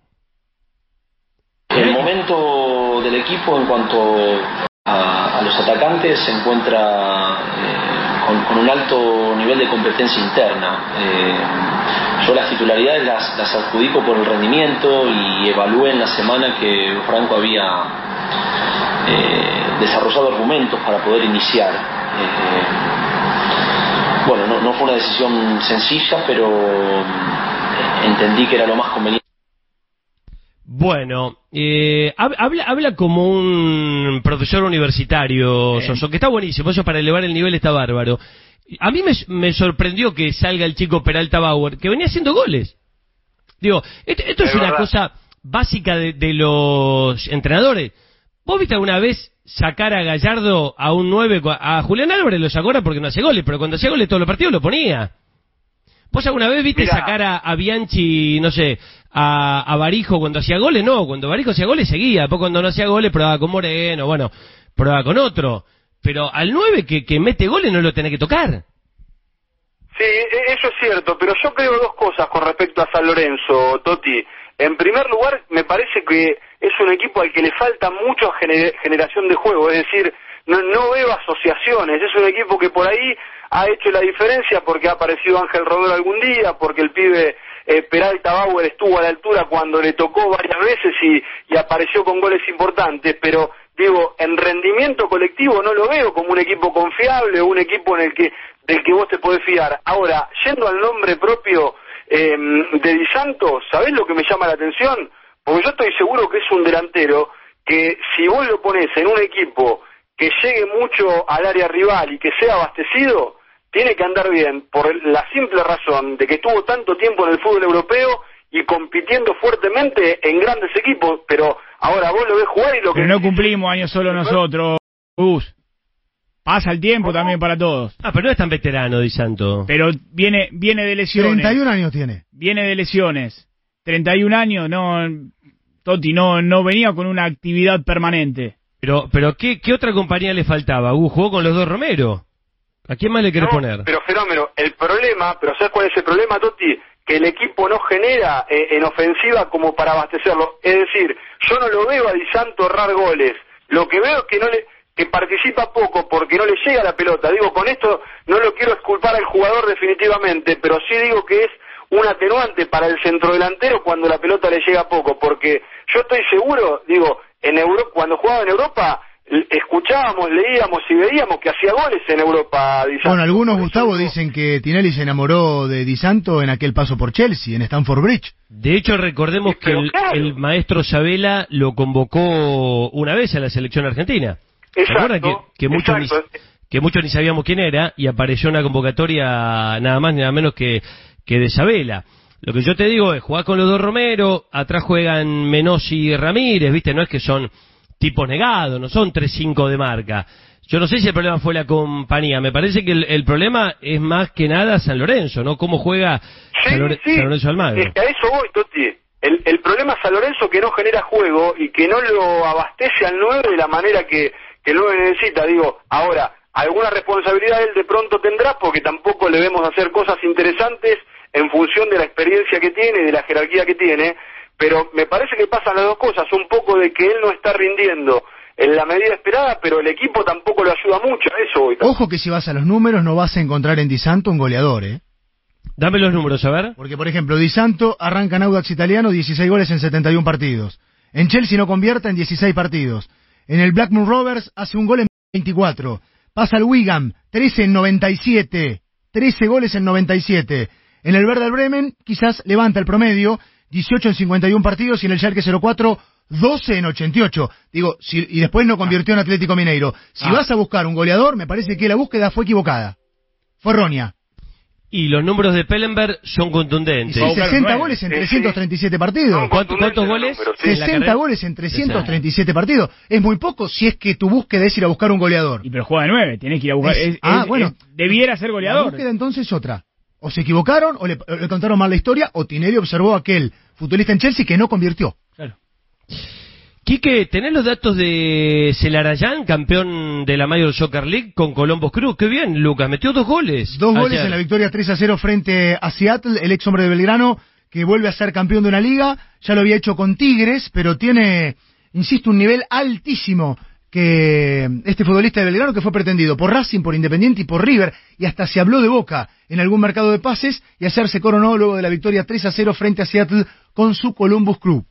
El 1.69 1.91
momento 1.91 3.01
del 3.03 3.15
equipo 3.15 3.59
en 3.59 3.67
cuanto 3.67 4.17
a, 4.85 5.37
a 5.39 5.41
los 5.43 5.55
atacantes 5.59 6.19
se 6.19 6.31
encuentra 6.31 7.37
eh, 7.57 7.98
con, 8.47 8.57
un 8.57 8.69
alto 8.69 9.33
nivel 9.35 9.59
de 9.59 9.67
competencia 9.67 10.21
interna. 10.21 10.79
Eh, 10.99 11.35
yo 12.27 12.35
las 12.35 12.49
titularidades 12.49 13.05
las, 13.05 13.37
las 13.37 13.55
adjudico 13.55 14.01
por 14.01 14.17
el 14.17 14.25
rendimiento 14.25 15.07
y 15.07 15.49
evalué 15.49 15.91
en 15.91 15.99
la 15.99 16.07
semana 16.07 16.55
que 16.59 16.97
Franco 17.07 17.35
había 17.35 17.83
eh, 19.07 19.63
desarrollado 19.79 20.33
argumentos 20.33 20.79
para 20.81 20.99
poder 20.99 21.23
iniciar. 21.25 21.71
Eh, 21.71 22.63
bueno, 24.27 24.45
no, 24.61 24.73
fue 24.73 24.83
una 24.83 24.93
decisión 24.93 25.59
sencilla, 25.61 26.23
pero 26.27 26.47
entendí 28.05 28.45
que 28.45 28.57
era 28.57 28.67
lo 28.67 28.75
más 28.75 28.89
conveniente. 28.89 29.18
Bueno, 30.71 31.39
eh, 31.51 32.13
hab- 32.15 32.35
habla, 32.37 32.63
habla 32.65 32.95
como 32.95 33.27
un 33.27 34.21
profesor 34.23 34.63
universitario, 34.63 35.81
Soso, 35.81 36.09
que 36.11 36.17
está 36.17 36.27
buenísimo, 36.27 36.69
eso 36.69 36.83
para 36.83 36.99
elevar 36.99 37.23
el 37.23 37.33
nivel 37.33 37.55
está 37.55 37.71
bárbaro. 37.71 38.19
A 38.79 38.91
mí 38.91 39.01
me, 39.01 39.13
me 39.35 39.51
sorprendió 39.51 40.13
que 40.13 40.31
salga 40.31 40.65
el 40.65 40.75
chico 40.75 41.01
Peralta 41.03 41.39
Bauer, 41.39 41.77
que 41.77 41.89
venía 41.89 42.05
haciendo 42.05 42.35
goles. 42.35 42.75
Digo, 43.59 43.81
esto, 44.05 44.21
esto 44.27 44.43
es, 44.43 44.49
Es 44.49 44.55
una 44.55 44.65
verdad. 44.65 44.77
cosa 44.77 45.11
básica 45.41 45.95
de, 45.97 46.13
de 46.13 46.33
los 46.35 47.27
entrenadores. 47.29 47.91
¿Vos 48.45 48.59
viste 48.59 48.75
alguna 48.75 48.99
vez 48.99 49.31
sacar 49.45 49.95
a 49.95 50.03
Gallardo 50.03 50.75
a 50.77 50.93
un 50.93 51.09
9? 51.09 51.41
A 51.59 51.81
Julián 51.81 52.11
Álvarez 52.11 52.39
lo 52.39 52.47
sacó 52.51 52.67
ahora 52.67 52.83
porque 52.83 52.99
no 52.99 53.07
hace 53.07 53.23
goles, 53.23 53.43
pero 53.43 53.57
cuando 53.57 53.77
hacía 53.77 53.89
goles 53.89 54.07
todos 54.07 54.19
los 54.19 54.27
partidos 54.27 54.53
lo 54.53 54.61
ponía. 54.61 55.13
¿Vos 56.11 56.25
alguna 56.27 56.47
vez 56.47 56.63
viste 56.63 56.83
Mirá. 56.83 56.95
sacar 56.99 57.21
a, 57.23 57.37
a 57.37 57.55
Bianchi, 57.55 58.39
no 58.39 58.49
sé, 58.51 58.79
a, 59.11 59.63
a 59.65 59.75
Barijo 59.77 60.19
cuando 60.19 60.39
hacía 60.39 60.57
goles? 60.57 60.83
No, 60.83 61.05
cuando 61.07 61.29
Barijo 61.29 61.51
hacía 61.51 61.65
goles 61.65 61.87
seguía. 61.89 62.21
Después 62.21 62.39
cuando 62.39 62.61
no 62.61 62.67
hacía 62.69 62.87
goles 62.87 63.11
probaba 63.11 63.39
con 63.39 63.51
Moreno, 63.51 64.05
bueno, 64.05 64.29
probaba 64.75 65.03
con 65.03 65.17
otro. 65.17 65.63
Pero 66.01 66.33
al 66.33 66.51
9 66.51 66.85
que, 66.85 67.05
que 67.05 67.19
mete 67.19 67.47
goles 67.47 67.71
no 67.71 67.81
lo 67.81 67.93
tenés 67.93 68.11
que 68.11 68.17
tocar. 68.17 68.63
Sí, 69.97 70.05
e- 70.05 70.53
eso 70.53 70.67
es 70.67 70.73
cierto, 70.79 71.17
pero 71.17 71.33
yo 71.43 71.53
creo 71.53 71.73
dos 71.73 71.93
cosas 71.95 72.27
con 72.27 72.43
respecto 72.43 72.81
a 72.81 72.89
San 72.91 73.05
Lorenzo, 73.05 73.81
Toti. 73.83 74.23
En 74.57 74.75
primer 74.77 75.09
lugar, 75.09 75.43
me 75.49 75.63
parece 75.63 76.03
que 76.07 76.37
es 76.59 76.71
un 76.79 76.91
equipo 76.91 77.21
al 77.21 77.31
que 77.33 77.41
le 77.41 77.51
falta 77.53 77.89
mucho 77.89 78.31
gener- 78.41 78.73
generación 78.81 79.27
de 79.27 79.35
juego, 79.35 79.69
es 79.71 79.85
decir, 79.85 80.13
no, 80.45 80.61
no 80.61 80.91
veo 80.91 81.11
asociaciones, 81.11 82.01
es 82.01 82.15
un 82.21 82.27
equipo 82.27 82.57
que 82.57 82.69
por 82.69 82.87
ahí 82.87 83.15
ha 83.51 83.67
hecho 83.69 83.89
la 83.91 83.99
diferencia 84.01 84.61
porque 84.61 84.87
ha 84.87 84.93
aparecido 84.93 85.41
Ángel 85.41 85.65
Romero 85.65 85.93
algún 85.93 86.19
día, 86.21 86.53
porque 86.57 86.81
el 86.81 86.91
pibe 86.91 87.35
eh, 87.65 87.83
Peralta 87.83 88.33
Bauer 88.33 88.65
estuvo 88.65 88.97
a 88.97 89.01
la 89.01 89.09
altura 89.09 89.45
cuando 89.45 89.81
le 89.81 89.93
tocó 89.93 90.29
varias 90.29 90.59
veces 90.59 90.93
y, 91.01 91.23
apareció 91.57 92.03
con 92.03 92.19
goles 92.19 92.41
importantes, 92.47 93.17
pero 93.21 93.51
digo, 93.77 94.15
en 94.17 94.37
rendimiento 94.37 95.07
colectivo 95.09 95.61
no 95.61 95.73
lo 95.73 95.87
veo 95.87 96.13
como 96.13 96.29
un 96.29 96.39
equipo 96.39 96.71
confiable 96.73 97.41
o 97.41 97.47
un 97.47 97.57
equipo 97.57 97.97
en 97.97 98.05
el 98.05 98.13
que 98.13 98.31
del 98.63 98.83
que 98.83 98.93
vos 98.93 99.07
te 99.07 99.17
podés 99.17 99.43
fiar. 99.43 99.79
Ahora, 99.83 100.29
yendo 100.45 100.67
al 100.67 100.79
nombre 100.79 101.15
propio 101.17 101.75
eh, 102.07 102.37
de 102.71 102.93
Di 102.93 103.05
Santo, 103.07 103.59
¿sabés 103.71 103.91
lo 103.91 104.05
que 104.05 104.13
me 104.13 104.23
llama 104.23 104.47
la 104.47 104.53
atención? 104.53 105.09
Porque 105.43 105.63
yo 105.63 105.69
estoy 105.69 105.91
seguro 105.93 106.29
que 106.29 106.37
es 106.37 106.51
un 106.51 106.63
delantero 106.63 107.31
que 107.65 107.97
si 108.15 108.27
vos 108.27 108.47
lo 108.47 108.61
pones 108.61 108.87
en 108.95 109.07
un 109.07 109.19
equipo 109.19 109.81
que 110.15 110.29
llegue 110.43 110.65
mucho 110.65 111.25
al 111.27 111.45
área 111.45 111.67
rival 111.67 112.13
y 112.13 112.19
que 112.19 112.31
sea 112.39 112.55
abastecido, 112.55 113.38
tiene 113.71 113.95
que 113.95 114.03
andar 114.03 114.29
bien 114.29 114.65
por 114.71 114.93
la 115.05 115.25
simple 115.33 115.63
razón 115.63 116.17
de 116.17 116.27
que 116.27 116.35
estuvo 116.35 116.63
tanto 116.63 116.95
tiempo 116.97 117.25
en 117.27 117.33
el 117.33 117.39
fútbol 117.39 117.63
europeo 117.63 118.21
y 118.51 118.65
compitiendo 118.65 119.35
fuertemente 119.35 120.19
en 120.27 120.39
grandes 120.39 120.71
equipos, 120.75 121.21
pero 121.27 121.57
ahora 121.79 122.11
vos 122.11 122.25
lo 122.27 122.35
ves 122.35 122.47
jugar 122.47 122.75
y 122.75 122.83
lo 122.83 122.93
que 122.93 123.01
Pero 123.01 123.13
no 123.13 123.21
cumplimos 123.21 123.71
años 123.71 123.91
solo 123.91 124.13
nosotros, 124.13 124.77
Gus. 125.15 125.55
Pasa 126.43 126.71
el 126.71 126.79
tiempo 126.79 127.13
también 127.13 127.39
para 127.39 127.55
todos. 127.57 127.95
Ah, 128.01 128.11
pero 128.11 128.25
no 128.25 128.31
es 128.31 128.37
tan 128.37 128.49
veterano, 128.49 129.01
Di 129.01 129.11
Santo. 129.11 129.65
Pero 129.67 129.91
viene 130.11 130.49
viene 130.51 130.83
de 130.83 130.95
lesiones. 130.95 131.43
31 131.43 131.69
años 131.69 131.91
tiene. 131.91 132.23
Viene 132.31 132.63
de 132.63 132.75
lesiones. 132.75 133.47
31 133.83 134.35
años, 134.35 134.69
no... 134.69 135.07
Totti 135.83 136.13
no, 136.13 136.41
no 136.41 136.63
venía 136.63 136.93
con 136.93 137.07
una 137.07 137.25
actividad 137.25 137.83
permanente. 137.83 138.55
Pero, 138.79 139.09
pero 139.11 139.35
¿qué, 139.35 139.59
qué 139.59 139.73
otra 139.73 139.93
compañía 139.93 140.33
le 140.33 140.43
faltaba? 140.43 140.93
Uh, 140.93 141.09
jugó 141.09 141.31
con 141.31 141.43
los 141.43 141.53
dos 141.53 141.67
Romero. 141.67 142.25
¿A 142.89 142.95
quién 142.95 143.11
más 143.11 143.21
le 143.23 143.31
querés 143.31 143.49
No, 143.49 143.55
poner? 143.55 143.81
Pero 143.85 144.01
fenómeno, 144.01 144.49
el 144.55 144.73
problema, 144.73 145.37
pero 145.39 145.55
¿sabes 145.57 145.71
cuál 145.71 145.87
es 145.87 145.97
el 145.97 146.03
problema, 146.03 146.39
Totti? 146.39 146.81
Que 147.05 147.17
el 147.17 147.25
equipo 147.25 147.69
no 147.69 147.79
genera 147.81 148.45
eh, 148.49 148.69
en 148.71 148.83
ofensiva 148.83 149.49
como 149.49 149.75
para 149.75 149.91
abastecerlo. 149.91 150.57
Es 150.63 150.75
decir, 150.75 151.15
yo 151.47 151.55
no 151.59 151.67
lo 151.67 151.85
veo 151.85 152.07
a 152.07 152.13
Di 152.13 152.25
Santo 152.33 152.65
errar 152.65 152.91
goles. 152.93 153.33
Lo 153.67 153.87
que 153.87 153.99
veo 153.99 154.17
es 154.17 154.23
que 154.23 154.39
no 154.39 154.47
le 154.49 154.65
que 154.95 155.05
participa 155.05 155.71
poco 155.71 156.09
porque 156.09 156.35
no 156.35 156.45
le 156.45 156.55
llega 156.65 156.83
la 156.83 156.95
pelota. 156.95 157.31
Digo, 157.31 157.53
con 157.53 157.67
esto 157.69 158.01
no 158.25 158.37
lo 158.37 158.53
quiero 158.53 158.73
esculpar 158.73 159.15
al 159.15 159.23
jugador 159.23 159.65
definitivamente, 159.67 160.57
pero 160.61 160.77
sí 160.89 160.97
digo 160.97 161.25
que 161.25 161.43
es 161.45 161.49
un 161.91 162.05
atenuante 162.05 162.65
para 162.65 162.87
el 162.87 163.01
centrodelantero 163.01 163.81
cuando 163.81 164.09
la 164.09 164.17
pelota 164.17 164.49
le 164.49 164.59
llega 164.59 164.89
poco, 164.89 165.17
porque 165.17 165.63
yo 165.93 166.01
estoy 166.01 166.19
seguro, 166.29 166.83
digo, 166.85 167.21
en 167.41 167.57
Europa, 167.57 167.91
cuando 167.93 168.17
jugaba 168.17 168.41
en 168.41 168.49
Europa, 168.49 169.01
escuchábamos, 169.49 170.29
leíamos 170.31 170.79
y 170.89 170.95
veíamos 170.95 171.39
que 171.39 171.49
hacía 171.49 171.71
goles 171.71 172.01
en 172.07 172.19
Europa. 172.19 172.85
Di 172.87 172.93
Santo. 172.95 173.09
Bueno, 173.09 173.23
algunos, 173.23 173.59
Gustavo, 173.59 173.97
dicen 173.97 174.31
que 174.31 174.59
Tinelli 174.61 174.91
se 174.91 175.03
enamoró 175.03 175.67
de 175.67 175.85
Di 175.85 175.95
Santo 175.95 176.41
en 176.41 176.49
aquel 176.49 176.73
paso 176.73 176.97
por 176.97 177.11
Chelsea, 177.11 177.55
en 177.55 177.61
Stamford 177.61 178.01
Bridge. 178.01 178.33
De 178.49 178.75
hecho, 178.75 178.97
recordemos 178.97 179.55
que 179.57 179.71
el, 179.71 179.91
el 180.13 180.35
maestro 180.35 180.83
Sabela 180.83 181.47
lo 181.49 181.73
convocó 181.75 182.89
una 182.89 183.15
vez 183.15 183.35
a 183.35 183.39
la 183.39 183.49
selección 183.49 183.85
argentina. 183.85 184.37
¿Se 184.73 184.81
Exacto, 184.81 185.47
que, 185.57 185.65
que 185.65 185.69
muchos 185.69 185.99
ni, 185.99 186.07
que 186.69 186.81
muchos 186.81 187.03
ni 187.03 187.09
sabíamos 187.09 187.43
quién 187.43 187.59
era 187.59 187.93
y 187.97 188.07
apareció 188.07 188.49
una 188.49 188.63
convocatoria 188.63 189.79
nada 189.79 189.99
más 189.99 190.13
ni 190.13 190.21
nada 190.21 190.31
menos 190.31 190.53
que, 190.53 190.81
que 191.25 191.39
de 191.39 191.49
Sabela? 191.49 192.03
Lo 192.41 192.53
que 192.53 192.61
yo 192.61 192.75
te 192.75 192.85
digo 192.85 193.13
es, 193.13 193.21
jugar 193.21 193.43
con 193.43 193.57
los 193.57 193.69
dos 193.69 193.81
Romero, 193.81 194.45
atrás 194.51 194.83
juegan 194.83 195.49
Menossi 195.49 195.95
y 195.95 196.15
Ramírez, 196.15 196.71
¿viste? 196.71 196.93
No 196.93 197.01
es 197.01 197.09
que 197.09 197.19
son 197.19 197.51
tipos 197.99 198.27
negados, 198.27 198.79
no 198.79 198.89
son 198.89 199.11
3-5 199.13 199.67
de 199.69 199.77
marca. 199.77 200.25
Yo 200.67 200.79
no 200.79 200.87
sé 200.87 200.99
si 200.99 201.07
el 201.07 201.13
problema 201.13 201.39
fue 201.39 201.53
la 201.53 201.65
compañía, 201.65 202.39
me 202.41 202.51
parece 202.51 202.85
que 202.85 202.91
el, 202.91 203.03
el 203.05 203.23
problema 203.25 203.75
es 203.81 203.99
más 203.99 204.31
que 204.31 204.47
nada 204.47 204.79
San 204.79 204.99
Lorenzo, 204.99 205.43
¿no? 205.43 205.57
Cómo 205.57 205.79
juega 205.79 206.19
Sí, 206.19 206.69
San, 206.69 206.79
Lore- 206.79 206.99
sí. 207.03 207.15
San 207.15 207.25
Lorenzo 207.25 207.49
Almagro. 207.49 207.81
Es 207.81 207.93
que 207.93 207.99
a 207.99 208.03
eso 208.03 208.29
voy, 208.31 208.49
Totti. 208.53 208.95
El, 209.21 209.41
el 209.45 209.59
problema 209.61 209.93
es 209.93 209.99
San 210.01 210.13
Lorenzo 210.13 210.49
que 210.49 210.61
no 210.61 210.71
genera 210.71 211.01
juego 211.01 211.55
y 211.57 211.69
que 211.71 211.87
no 211.87 211.99
lo 211.99 212.45
abastece 212.45 213.05
al 213.05 213.17
9 213.19 213.49
de 213.51 213.57
la 213.57 213.67
manera 213.67 214.05
que, 214.07 214.31
que 214.63 214.71
el 214.71 214.77
9 214.77 214.97
necesita. 215.11 215.45
Digo, 215.45 215.79
ahora, 215.89 216.33
alguna 216.53 216.89
responsabilidad 216.91 217.61
él 217.63 217.69
de 217.75 217.83
pronto 217.83 218.21
tendrá 218.21 218.57
porque 218.59 218.79
tampoco 218.81 219.27
le 219.29 219.41
vemos 219.41 219.67
hacer 219.67 219.91
cosas 219.91 220.17
interesantes 220.23 220.97
en 221.33 221.49
función 221.49 221.89
de 221.89 221.97
la 221.97 222.03
experiencia 222.05 222.59
que 222.59 222.71
tiene 222.71 223.01
y 223.01 223.05
de 223.05 223.11
la 223.11 223.23
jerarquía 223.23 223.65
que 223.65 223.75
tiene, 223.75 224.15
pero 224.59 224.91
me 224.93 225.05
parece 225.05 225.37
que 225.37 225.47
pasan 225.47 225.75
las 225.75 225.85
dos 225.85 225.97
cosas, 225.97 226.25
un 226.33 226.47
poco 226.49 226.77
de 226.77 226.91
que 226.91 227.05
él 227.05 227.15
no 227.23 227.31
está 227.31 227.53
rindiendo 227.53 228.21
en 228.57 228.75
la 228.75 228.85
medida 228.85 229.13
esperada, 229.13 229.57
pero 229.61 229.79
el 229.79 229.87
equipo 229.87 230.23
tampoco 230.25 230.65
lo 230.65 230.71
ayuda 230.71 230.99
mucho, 230.99 231.29
a 231.33 231.49
eso 231.49 231.61
voy. 231.61 231.77
Ojo 231.79 232.09
que 232.09 232.17
si 232.17 232.29
vas 232.29 232.45
a 232.49 232.53
los 232.53 232.65
números 232.65 233.01
no 233.01 233.15
vas 233.15 233.37
a 233.37 233.39
encontrar 233.39 233.79
en 233.79 233.87
Di 233.87 233.97
Santo 233.97 234.29
un 234.29 234.37
goleador, 234.37 234.83
¿eh? 234.83 234.99
Dame 235.77 235.97
los 235.97 236.13
números, 236.13 236.43
a 236.43 236.49
ver. 236.51 236.73
Porque, 236.75 236.97
por 236.97 237.07
ejemplo, 237.07 237.37
Di 237.37 237.47
Santo 237.47 237.95
arranca 237.97 238.35
en 238.35 238.43
Audax 238.43 238.69
Italiano 238.69 239.11
16 239.11 239.49
goles 239.49 239.71
en 239.71 239.79
71 239.79 240.25
partidos. 240.25 240.77
En 241.13 241.29
Chelsea 241.29 241.57
no 241.57 241.67
convierte 241.67 242.09
en 242.09 242.17
16 242.17 242.53
partidos. 242.53 243.09
En 243.47 243.61
el 243.61 243.71
Blackburn 243.71 244.05
Rovers 244.05 244.51
hace 244.57 244.77
un 244.77 244.85
gol 244.85 244.99
en 244.99 245.07
24. 245.31 246.01
Pasa 246.33 246.57
al 246.57 246.63
Wigan, 246.63 247.13
13 247.31 247.63
en 247.63 247.73
97. 247.73 248.81
13 249.13 249.47
goles 249.47 249.73
en 249.73 249.85
97. 249.85 250.69
En 251.03 251.15
el 251.15 251.25
Werder 251.25 251.51
Bremen 251.51 251.93
quizás 252.03 252.43
levanta 252.45 252.79
el 252.79 252.85
promedio, 252.85 253.39
18 253.71 254.09
en 254.09 254.15
51 254.15 254.63
partidos 254.63 255.03
y 255.03 255.05
en 255.05 255.11
el 255.13 255.19
Schalke 255.19 255.41
04 255.41 255.99
12 256.29 256.77
en 256.77 256.85
88. 256.85 257.49
Digo, 257.73 257.97
si, 257.99 258.19
y 258.29 258.39
después 258.39 258.65
no 258.67 258.77
convirtió 258.77 259.13
en 259.15 259.19
Atlético 259.19 259.55
Mineiro. 259.55 259.93
Si 260.13 260.25
Ah. 260.25 260.31
vas 260.33 260.51
a 260.51 260.55
buscar 260.55 260.85
un 260.85 260.93
goleador, 260.93 261.35
me 261.35 261.47
parece 261.47 261.75
que 261.75 261.89
la 261.89 261.95
búsqueda 261.95 262.29
fue 262.29 262.43
equivocada. 262.43 262.97
Fue 263.59 263.73
errónea. 263.73 264.13
Y 264.91 265.07
los 265.07 265.23
números 265.23 265.53
de 265.53 265.65
Pellenberg 265.65 266.17
son 266.23 266.49
contundentes. 266.51 267.15
Sí, 267.15 267.35
60 267.35 267.75
goles 267.75 268.01
en 268.01 268.09
337 268.09 268.97
partidos. 268.97 269.47
¿Cuánto- 269.49 269.77
¿Cuántos 269.77 270.07
goles? 270.07 270.37
en 270.39 270.45
la 270.45 270.55
60 270.57 270.85
carrera? 270.93 271.13
goles 271.13 271.43
en 271.43 271.53
337 271.55 272.53
partidos. 272.55 272.89
Es 273.07 273.21
muy 273.21 273.37
poco 273.37 273.67
si 273.69 273.85
es 273.87 273.97
que 273.97 274.15
tu 274.15 274.29
búsqueda 274.29 274.65
es 274.65 274.75
ir 274.77 274.83
a 274.83 274.87
buscar 274.87 275.11
un 275.11 275.19
goleador. 275.19 275.61
Y 275.63 275.69
pero 275.69 275.85
juega 275.85 276.03
de 276.05 276.09
9, 276.09 276.37
tienes 276.39 276.59
que 276.59 276.67
ir 276.67 276.71
a 276.73 276.75
buscar. 276.75 276.95
Es- 276.95 277.07
es- 277.15 277.19
ah, 277.21 277.41
es- 277.43 277.47
bueno. 277.47 277.67
es- 277.67 277.73
debiera 277.95 278.35
ser 278.37 278.47
La 278.49 278.53
goleador. 278.53 278.85
búsqueda 278.91 279.09
entonces 279.11 279.45
es 279.45 279.53
otra. 279.53 279.83
O 280.19 280.29
se 280.29 280.41
equivocaron, 280.41 280.97
o 280.99 281.07
le, 281.07 281.17
o 281.27 281.35
le 281.35 281.47
contaron 281.47 281.79
mal 281.79 281.89
la 281.89 281.95
historia, 281.95 282.29
o 282.33 282.45
Tinelli 282.45 282.77
observó 282.77 283.13
a 283.13 283.19
aquel 283.19 283.53
futbolista 283.75 284.11
en 284.11 284.19
Chelsea 284.19 284.45
que 284.45 284.57
no 284.57 284.67
convirtió. 284.67 285.15
Quique, 286.83 287.27
¿tenés 287.27 287.53
los 287.53 287.65
datos 287.65 287.95
de 287.95 288.73
Celarayán, 288.79 289.45
campeón 289.45 290.25
de 290.25 290.37
la 290.37 290.47
Major 290.47 290.73
Soccer 290.73 291.05
League 291.05 291.33
con 291.35 291.53
Columbus 291.53 291.91
Cruz? 291.91 292.15
Qué 292.17 292.25
bien, 292.25 292.63
Lucas, 292.63 292.89
metió 292.89 293.13
dos 293.13 293.27
goles. 293.27 293.77
Dos 293.77 293.93
goles 293.93 294.13
ayer. 294.13 294.25
en 294.25 294.31
la 294.31 294.37
victoria 294.37 294.71
3 294.71 294.89
a 294.89 294.97
0 294.97 295.17
frente 295.19 295.77
a 295.79 295.91
Seattle, 295.91 296.39
el 296.41 296.51
ex 296.51 296.65
hombre 296.65 296.83
de 296.83 296.89
Belgrano, 296.89 297.37
que 297.69 297.83
vuelve 297.83 298.07
a 298.07 298.11
ser 298.11 298.33
campeón 298.33 298.63
de 298.63 298.69
una 298.69 298.81
liga. 298.81 299.17
Ya 299.41 299.53
lo 299.53 299.61
había 299.61 299.75
hecho 299.75 299.95
con 299.95 300.15
Tigres, 300.15 300.71
pero 300.73 300.97
tiene 300.97 301.57
insisto, 301.93 302.29
un 302.29 302.37
nivel 302.37 302.63
altísimo 302.69 303.57
que 303.91 304.69
este 304.85 305.03
futbolista 305.03 305.39
de 305.39 305.47
Belgrano 305.47 305.73
que 305.73 305.81
fue 305.81 305.91
pretendido 305.91 306.37
por 306.37 306.51
Racing, 306.51 306.81
por 306.81 306.95
Independiente 306.95 307.41
y 307.41 307.45
por 307.45 307.65
River, 307.65 307.93
y 308.17 308.25
hasta 308.25 308.45
se 308.47 308.59
habló 308.59 308.81
de 308.81 308.87
Boca 308.87 309.29
en 309.49 309.59
algún 309.59 309.81
mercado 309.81 310.11
de 310.11 310.19
pases, 310.19 310.61
y 310.79 310.85
ayer 310.85 311.07
se 311.09 311.19
coronó 311.19 311.57
luego 311.57 311.75
de 311.75 311.81
la 311.81 311.89
victoria 311.89 312.23
3 312.23 312.45
a 312.45 312.51
0 312.51 312.73
frente 312.73 313.01
a 313.01 313.05
Seattle 313.05 313.45
con 313.73 313.95
su 313.95 314.13
Columbus 314.13 314.59
Club. 314.59 314.85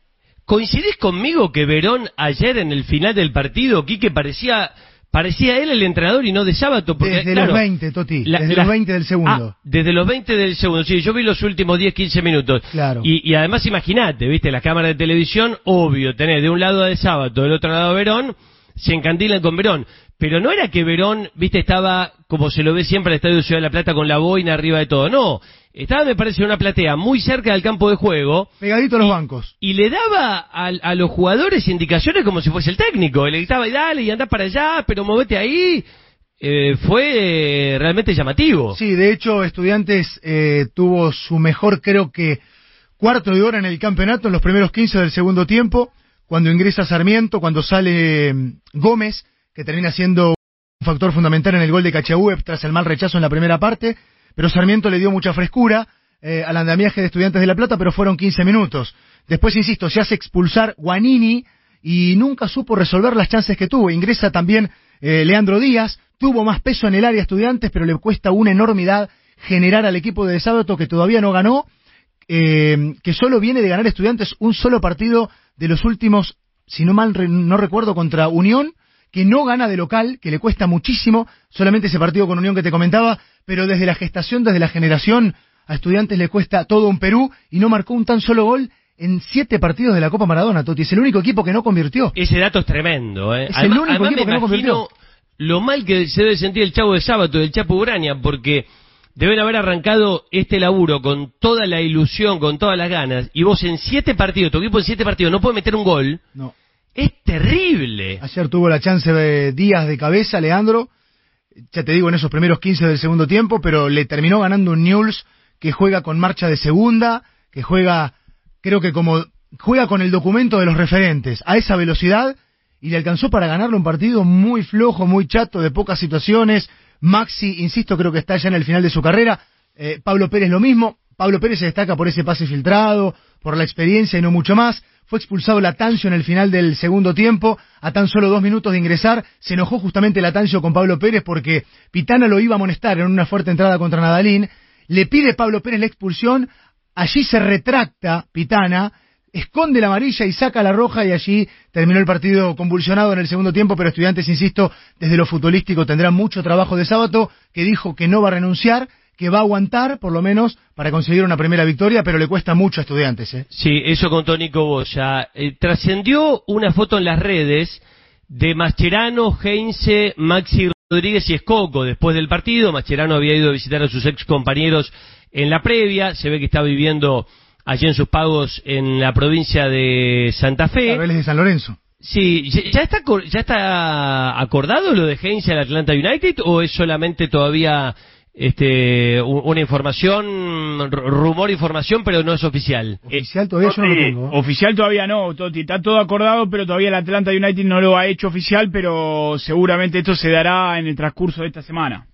¿Coincidís 0.44 0.96
conmigo 0.96 1.52
que 1.52 1.66
Verón 1.66 2.08
ayer 2.16 2.58
en 2.58 2.72
el 2.72 2.84
final 2.84 3.14
del 3.14 3.32
partido, 3.32 3.84
Quique, 3.84 4.10
parecía 4.10 4.70
parecía 5.10 5.56
él 5.58 5.70
el 5.70 5.82
entrenador 5.82 6.26
y 6.26 6.32
no 6.32 6.44
de 6.44 6.52
sábado? 6.54 6.96
Porque, 6.98 7.16
desde 7.16 7.32
claro, 7.32 7.48
los 7.52 7.54
20, 7.58 7.92
Toti, 7.92 8.24
la- 8.24 8.40
desde 8.40 8.56
la- 8.56 8.62
los 8.64 8.70
20 8.70 8.92
del 8.92 9.04
segundo. 9.04 9.54
Ah, 9.54 9.58
desde 9.64 9.92
los 9.92 10.06
20 10.06 10.36
del 10.36 10.54
segundo, 10.56 10.84
sí, 10.84 11.00
yo 11.00 11.12
vi 11.14 11.22
los 11.22 11.42
últimos 11.42 11.78
10, 11.78 11.94
15 11.94 12.20
minutos. 12.22 12.62
Claro. 12.72 13.00
Y, 13.04 13.26
y 13.30 13.34
además 13.34 13.64
imagínate, 13.66 14.26
viste, 14.28 14.50
las 14.50 14.62
cámaras 14.62 14.90
de 14.90 14.94
televisión, 14.96 15.56
obvio, 15.64 16.14
tenés 16.16 16.42
de 16.42 16.50
un 16.50 16.60
lado 16.60 16.82
a 16.82 16.88
de 16.88 16.96
sábado, 16.96 17.42
del 17.42 17.52
otro 17.52 17.70
lado 17.70 17.90
a 17.90 17.94
Verón, 17.94 18.34
se 18.78 18.94
encandilan 18.94 19.40
con 19.40 19.56
Verón. 19.56 19.86
Pero 20.18 20.40
no 20.40 20.50
era 20.50 20.68
que 20.68 20.82
Verón, 20.82 21.30
viste, 21.34 21.60
estaba, 21.60 22.12
como 22.26 22.50
se 22.50 22.62
lo 22.62 22.74
ve 22.74 22.84
siempre 22.84 23.12
al 23.12 23.16
Estadio 23.16 23.36
de 23.36 23.42
Ciudad 23.42 23.58
de 23.58 23.66
la 23.66 23.70
Plata, 23.70 23.94
con 23.94 24.08
la 24.08 24.18
boina 24.18 24.54
arriba 24.54 24.78
de 24.78 24.86
todo. 24.86 25.08
No, 25.08 25.40
estaba, 25.72 26.04
me 26.04 26.16
parece, 26.16 26.42
en 26.42 26.46
una 26.46 26.58
platea 26.58 26.96
muy 26.96 27.20
cerca 27.20 27.52
del 27.52 27.62
campo 27.62 27.88
de 27.88 27.96
juego. 27.96 28.48
Pegadito 28.58 28.96
a 28.96 28.98
los 28.98 29.08
bancos. 29.08 29.56
Y 29.60 29.74
le 29.74 29.90
daba 29.90 30.48
a, 30.50 30.66
a 30.66 30.94
los 30.96 31.10
jugadores 31.10 31.68
indicaciones 31.68 32.24
como 32.24 32.40
si 32.40 32.50
fuese 32.50 32.70
el 32.70 32.76
técnico. 32.76 33.28
Le 33.28 33.38
gritaba, 33.38 33.68
y 33.68 33.70
dale, 33.70 34.02
y 34.02 34.10
anda 34.10 34.26
para 34.26 34.44
allá, 34.44 34.84
pero 34.86 35.04
movete 35.04 35.38
ahí. 35.38 35.84
Eh, 36.40 36.76
fue 36.86 37.74
eh, 37.74 37.78
realmente 37.78 38.14
llamativo. 38.14 38.76
Sí, 38.76 38.94
de 38.94 39.12
hecho, 39.12 39.42
Estudiantes 39.42 40.20
eh, 40.22 40.66
tuvo 40.74 41.12
su 41.12 41.38
mejor, 41.38 41.80
creo 41.80 42.12
que, 42.12 42.38
cuarto 42.96 43.32
de 43.32 43.42
hora 43.42 43.58
en 43.58 43.64
el 43.64 43.78
campeonato, 43.78 44.28
en 44.28 44.32
los 44.32 44.42
primeros 44.42 44.70
15 44.70 44.98
del 44.98 45.10
segundo 45.10 45.46
tiempo, 45.46 45.90
cuando 46.28 46.52
ingresa 46.52 46.84
Sarmiento, 46.84 47.40
cuando 47.40 47.62
sale 47.62 48.32
mm, 48.32 48.60
Gómez, 48.74 49.24
que 49.54 49.64
termina 49.64 49.90
siendo 49.90 50.34
un 50.80 50.84
factor 50.84 51.12
fundamental 51.12 51.54
en 51.56 51.62
el 51.62 51.72
gol 51.72 51.82
de 51.82 51.90
Cachaúe 51.90 52.36
tras 52.44 52.62
el 52.64 52.72
mal 52.72 52.84
rechazo 52.84 53.16
en 53.16 53.22
la 53.22 53.30
primera 53.30 53.58
parte, 53.58 53.96
pero 54.36 54.48
Sarmiento 54.50 54.90
le 54.90 54.98
dio 54.98 55.10
mucha 55.10 55.32
frescura 55.32 55.88
eh, 56.20 56.44
al 56.46 56.56
andamiaje 56.56 57.00
de 57.00 57.06
Estudiantes 57.06 57.40
de 57.40 57.46
La 57.46 57.56
Plata, 57.56 57.78
pero 57.78 57.90
fueron 57.90 58.16
15 58.16 58.44
minutos. 58.44 58.94
Después, 59.26 59.56
insisto, 59.56 59.88
se 59.88 60.00
hace 60.00 60.14
expulsar 60.14 60.74
Guanini 60.76 61.44
y 61.82 62.14
nunca 62.16 62.46
supo 62.46 62.76
resolver 62.76 63.16
las 63.16 63.28
chances 63.28 63.56
que 63.56 63.66
tuvo. 63.66 63.90
Ingresa 63.90 64.30
también 64.30 64.70
eh, 65.00 65.24
Leandro 65.24 65.58
Díaz, 65.58 65.98
tuvo 66.18 66.44
más 66.44 66.60
peso 66.60 66.86
en 66.86 66.94
el 66.94 67.06
área 67.06 67.22
Estudiantes, 67.22 67.70
pero 67.70 67.86
le 67.86 67.96
cuesta 67.96 68.32
una 68.32 68.50
enormidad 68.50 69.08
generar 69.38 69.86
al 69.86 69.96
equipo 69.96 70.26
de 70.26 70.40
Sábato 70.40 70.76
que 70.76 70.86
todavía 70.86 71.22
no 71.22 71.32
ganó, 71.32 71.64
eh, 72.28 72.94
que 73.02 73.14
solo 73.14 73.40
viene 73.40 73.62
de 73.62 73.68
ganar 73.68 73.86
Estudiantes 73.86 74.34
un 74.38 74.54
solo 74.54 74.80
partido 74.80 75.30
de 75.56 75.68
los 75.68 75.84
últimos, 75.84 76.36
si 76.66 76.84
no 76.84 76.92
mal 76.94 77.14
re- 77.14 77.28
no 77.28 77.56
recuerdo, 77.56 77.94
contra 77.94 78.28
Unión, 78.28 78.72
que 79.10 79.24
no 79.24 79.44
gana 79.44 79.66
de 79.68 79.76
local, 79.78 80.18
que 80.20 80.30
le 80.30 80.38
cuesta 80.38 80.66
muchísimo, 80.66 81.26
solamente 81.48 81.86
ese 81.86 81.98
partido 81.98 82.26
con 82.26 82.38
Unión 82.38 82.54
que 82.54 82.62
te 82.62 82.70
comentaba, 82.70 83.18
pero 83.46 83.66
desde 83.66 83.86
la 83.86 83.94
gestación, 83.94 84.44
desde 84.44 84.58
la 84.58 84.68
generación, 84.68 85.34
a 85.66 85.74
Estudiantes 85.74 86.18
le 86.18 86.28
cuesta 86.28 86.64
todo 86.66 86.88
un 86.88 86.98
Perú 86.98 87.30
y 87.50 87.58
no 87.58 87.68
marcó 87.68 87.94
un 87.94 88.04
tan 88.04 88.20
solo 88.20 88.44
gol 88.44 88.70
en 88.98 89.20
siete 89.20 89.58
partidos 89.58 89.94
de 89.94 90.00
la 90.00 90.10
Copa 90.10 90.26
Maradona, 90.26 90.64
Totti. 90.64 90.82
Es 90.82 90.92
el 90.92 90.98
único 91.00 91.20
equipo 91.20 91.44
que 91.44 91.52
no 91.52 91.62
convirtió. 91.62 92.12
Ese 92.14 92.38
dato 92.38 92.58
es 92.58 92.66
tremendo, 92.66 93.34
¿eh? 93.34 93.46
Es 93.48 93.56
el 93.58 93.72
único 93.78 94.04
equipo 94.06 94.24
que 94.26 94.32
no 94.32 94.40
convirtió. 94.40 94.88
lo 95.38 95.60
mal 95.60 95.84
que 95.84 96.08
se 96.08 96.22
debe 96.22 96.36
sentir 96.36 96.62
el 96.64 96.72
Chavo 96.72 96.94
de 96.94 97.00
Sábado, 97.00 97.40
el 97.40 97.52
Chapo 97.52 97.76
Uraña, 97.76 98.20
porque 98.20 98.66
deben 99.18 99.40
haber 99.40 99.56
arrancado 99.56 100.26
este 100.30 100.60
laburo 100.60 101.02
con 101.02 101.32
toda 101.40 101.66
la 101.66 101.80
ilusión, 101.80 102.38
con 102.38 102.56
todas 102.56 102.78
las 102.78 102.88
ganas, 102.88 103.28
y 103.32 103.42
vos 103.42 103.64
en 103.64 103.76
siete 103.76 104.14
partidos, 104.14 104.52
tu 104.52 104.58
equipo 104.58 104.78
en 104.78 104.84
siete 104.84 105.04
partidos 105.04 105.32
no 105.32 105.40
puede 105.40 105.56
meter 105.56 105.74
un 105.74 105.82
gol. 105.82 106.20
No. 106.34 106.54
Es 106.94 107.10
terrible. 107.24 108.20
Ayer 108.22 108.48
tuvo 108.48 108.68
la 108.68 108.78
chance 108.78 109.12
de 109.12 109.52
Díaz 109.52 109.88
de 109.88 109.98
cabeza, 109.98 110.40
Leandro, 110.40 110.88
ya 111.72 111.82
te 111.82 111.92
digo, 111.92 112.08
en 112.08 112.14
esos 112.14 112.30
primeros 112.30 112.60
15 112.60 112.86
del 112.86 112.98
segundo 112.98 113.26
tiempo, 113.26 113.60
pero 113.60 113.88
le 113.88 114.04
terminó 114.04 114.38
ganando 114.38 114.70
un 114.70 114.84
Newell's 114.84 115.26
que 115.58 115.72
juega 115.72 116.02
con 116.02 116.20
marcha 116.20 116.46
de 116.46 116.56
segunda, 116.56 117.24
que 117.50 117.62
juega, 117.62 118.14
creo 118.60 118.80
que 118.80 118.92
como, 118.92 119.24
juega 119.58 119.88
con 119.88 120.00
el 120.00 120.12
documento 120.12 120.60
de 120.60 120.66
los 120.66 120.76
referentes, 120.76 121.42
a 121.44 121.56
esa 121.56 121.74
velocidad, 121.74 122.36
y 122.80 122.90
le 122.90 122.96
alcanzó 122.96 123.30
para 123.30 123.46
ganarle 123.46 123.76
un 123.76 123.82
partido 123.82 124.24
muy 124.24 124.62
flojo, 124.62 125.06
muy 125.06 125.26
chato, 125.26 125.60
de 125.60 125.70
pocas 125.70 125.98
situaciones. 125.98 126.68
Maxi, 127.00 127.62
insisto, 127.62 127.96
creo 127.96 128.12
que 128.12 128.18
está 128.18 128.36
ya 128.36 128.48
en 128.48 128.54
el 128.54 128.64
final 128.64 128.82
de 128.82 128.90
su 128.90 129.02
carrera. 129.02 129.40
Eh, 129.74 130.00
Pablo 130.02 130.28
Pérez 130.30 130.50
lo 130.50 130.60
mismo. 130.60 130.98
Pablo 131.16 131.40
Pérez 131.40 131.58
se 131.58 131.64
destaca 131.64 131.96
por 131.96 132.06
ese 132.06 132.22
pase 132.22 132.46
filtrado, 132.46 133.14
por 133.42 133.56
la 133.56 133.64
experiencia 133.64 134.18
y 134.18 134.22
no 134.22 134.30
mucho 134.30 134.54
más. 134.54 134.82
Fue 135.06 135.18
expulsado 135.18 135.60
Latancio 135.60 136.06
en 136.06 136.14
el 136.14 136.22
final 136.22 136.50
del 136.50 136.76
segundo 136.76 137.14
tiempo, 137.14 137.58
a 137.80 137.92
tan 137.92 138.08
solo 138.08 138.28
dos 138.28 138.42
minutos 138.42 138.72
de 138.72 138.78
ingresar. 138.78 139.24
Se 139.40 139.54
enojó 139.54 139.78
justamente 139.78 140.20
Latancio 140.20 140.60
con 140.60 140.72
Pablo 140.72 140.98
Pérez 140.98 141.22
porque 141.24 141.64
Pitana 141.90 142.28
lo 142.28 142.38
iba 142.38 142.54
a 142.54 142.56
amonestar 142.56 142.98
en 142.98 143.06
una 143.06 143.26
fuerte 143.26 143.50
entrada 143.50 143.78
contra 143.78 144.00
Nadalín. 144.00 144.48
Le 144.86 145.06
pide 145.06 145.34
Pablo 145.34 145.62
Pérez 145.62 145.80
la 145.80 145.86
expulsión. 145.86 146.48
Allí 146.94 147.24
se 147.24 147.38
retracta 147.38 148.26
Pitana, 148.32 148.92
esconde 149.32 149.80
la 149.80 149.88
amarilla 149.88 150.26
y 150.26 150.32
saca 150.32 150.62
la 150.62 150.72
roja 150.72 151.04
y 151.04 151.12
allí 151.12 151.48
terminó 151.72 151.98
el 151.98 152.06
partido 152.06 152.56
convulsionado 152.56 153.12
en 153.12 153.20
el 153.20 153.28
segundo 153.28 153.52
tiempo, 153.52 153.76
pero 153.76 153.88
estudiantes, 153.88 154.28
insisto, 154.28 154.70
desde 154.98 155.16
lo 155.16 155.26
futbolístico 155.26 155.86
tendrá 155.86 156.10
mucho 156.10 156.42
trabajo 156.42 156.76
de 156.76 156.84
sábado, 156.84 157.30
que 157.52 157.64
dijo 157.64 157.94
que 157.94 158.08
no 158.08 158.22
va 158.22 158.28
a 158.28 158.32
renunciar, 158.32 158.88
que 159.16 159.30
va 159.30 159.38
a 159.38 159.42
aguantar, 159.42 159.98
por 159.98 160.12
lo 160.12 160.22
menos, 160.22 160.58
para 160.76 160.90
conseguir 160.90 161.24
una 161.24 161.36
primera 161.36 161.64
victoria, 161.64 162.04
pero 162.04 162.18
le 162.18 162.28
cuesta 162.28 162.54
mucho 162.54 162.80
a 162.80 162.82
estudiantes. 162.82 163.34
¿eh? 163.34 163.46
Sí, 163.50 163.82
eso 163.84 164.08
contó 164.08 164.38
Nico 164.38 164.64
Boya. 164.64 165.28
Eh, 165.34 165.56
trascendió 165.58 166.44
una 166.46 166.72
foto 166.72 166.98
en 166.98 167.04
las 167.04 167.18
redes 167.18 167.82
de 168.28 168.54
Mascherano, 168.54 169.36
Heinze, 169.42 170.14
Maxi 170.16 170.70
Rodríguez 170.88 171.28
y 171.30 171.34
Escoco 171.34 171.82
después 171.82 172.14
del 172.14 172.28
partido. 172.28 172.70
Mascherano 172.70 173.16
había 173.16 173.34
ido 173.34 173.48
a 173.48 173.52
visitar 173.52 173.82
a 173.82 173.88
sus 173.88 174.06
ex 174.06 174.24
compañeros 174.24 174.92
en 175.32 175.50
la 175.50 175.62
previa. 175.62 176.14
Se 176.14 176.30
ve 176.30 176.38
que 176.38 176.44
está 176.44 176.62
viviendo 176.62 177.26
allí 177.68 177.86
en 177.86 177.94
sus 177.94 178.08
pagos 178.08 178.62
en 178.64 178.98
la 178.98 179.12
provincia 179.12 179.68
de 179.68 180.30
Santa 180.34 180.68
Fe. 180.68 180.96
Vélez 180.96 181.18
de 181.18 181.22
San 181.22 181.36
Lorenzo. 181.36 181.76
Sí, 182.00 182.48
¿ya- 182.50 182.62
¿ya 182.70 182.82
está, 182.82 182.98
¿ya 183.28 183.40
está 183.40 184.40
acordado 184.40 184.94
lo 184.94 185.04
de 185.06 185.18
Heinze 185.20 185.52
al 185.52 185.58
Atlanta 185.60 185.92
United 185.92 186.36
o 186.44 186.62
es 186.62 186.70
solamente 186.72 187.28
todavía 187.28 187.94
este, 188.32 189.20
una 189.20 189.60
información, 189.60 190.90
rumor, 190.92 191.50
información, 191.50 192.04
pero 192.04 192.22
no 192.22 192.32
es 192.34 192.44
oficial? 192.44 193.00
Oficial 193.04 193.48
todavía 193.48 193.72
yo 193.76 193.82
no 193.82 193.88
lo 193.88 193.94
tengo. 193.96 194.30
Oficial 194.30 194.74
todavía 194.76 195.06
no, 195.08 195.34
Toti. 195.34 195.60
Está 195.60 195.82
todo 195.82 195.98
acordado, 195.98 196.48
pero 196.48 196.64
todavía 196.64 196.88
el 196.88 196.94
Atlanta 196.94 197.32
United 197.32 197.64
no 197.64 197.80
lo 197.80 197.96
ha 197.98 198.06
hecho 198.06 198.28
oficial, 198.28 198.70
pero 198.70 199.34
seguramente 199.38 199.98
esto 199.98 200.14
se 200.14 200.30
dará 200.30 200.78
en 200.78 200.86
el 200.86 200.94
transcurso 200.94 201.42
de 201.42 201.48
esta 201.48 201.62
semana. 201.62 202.06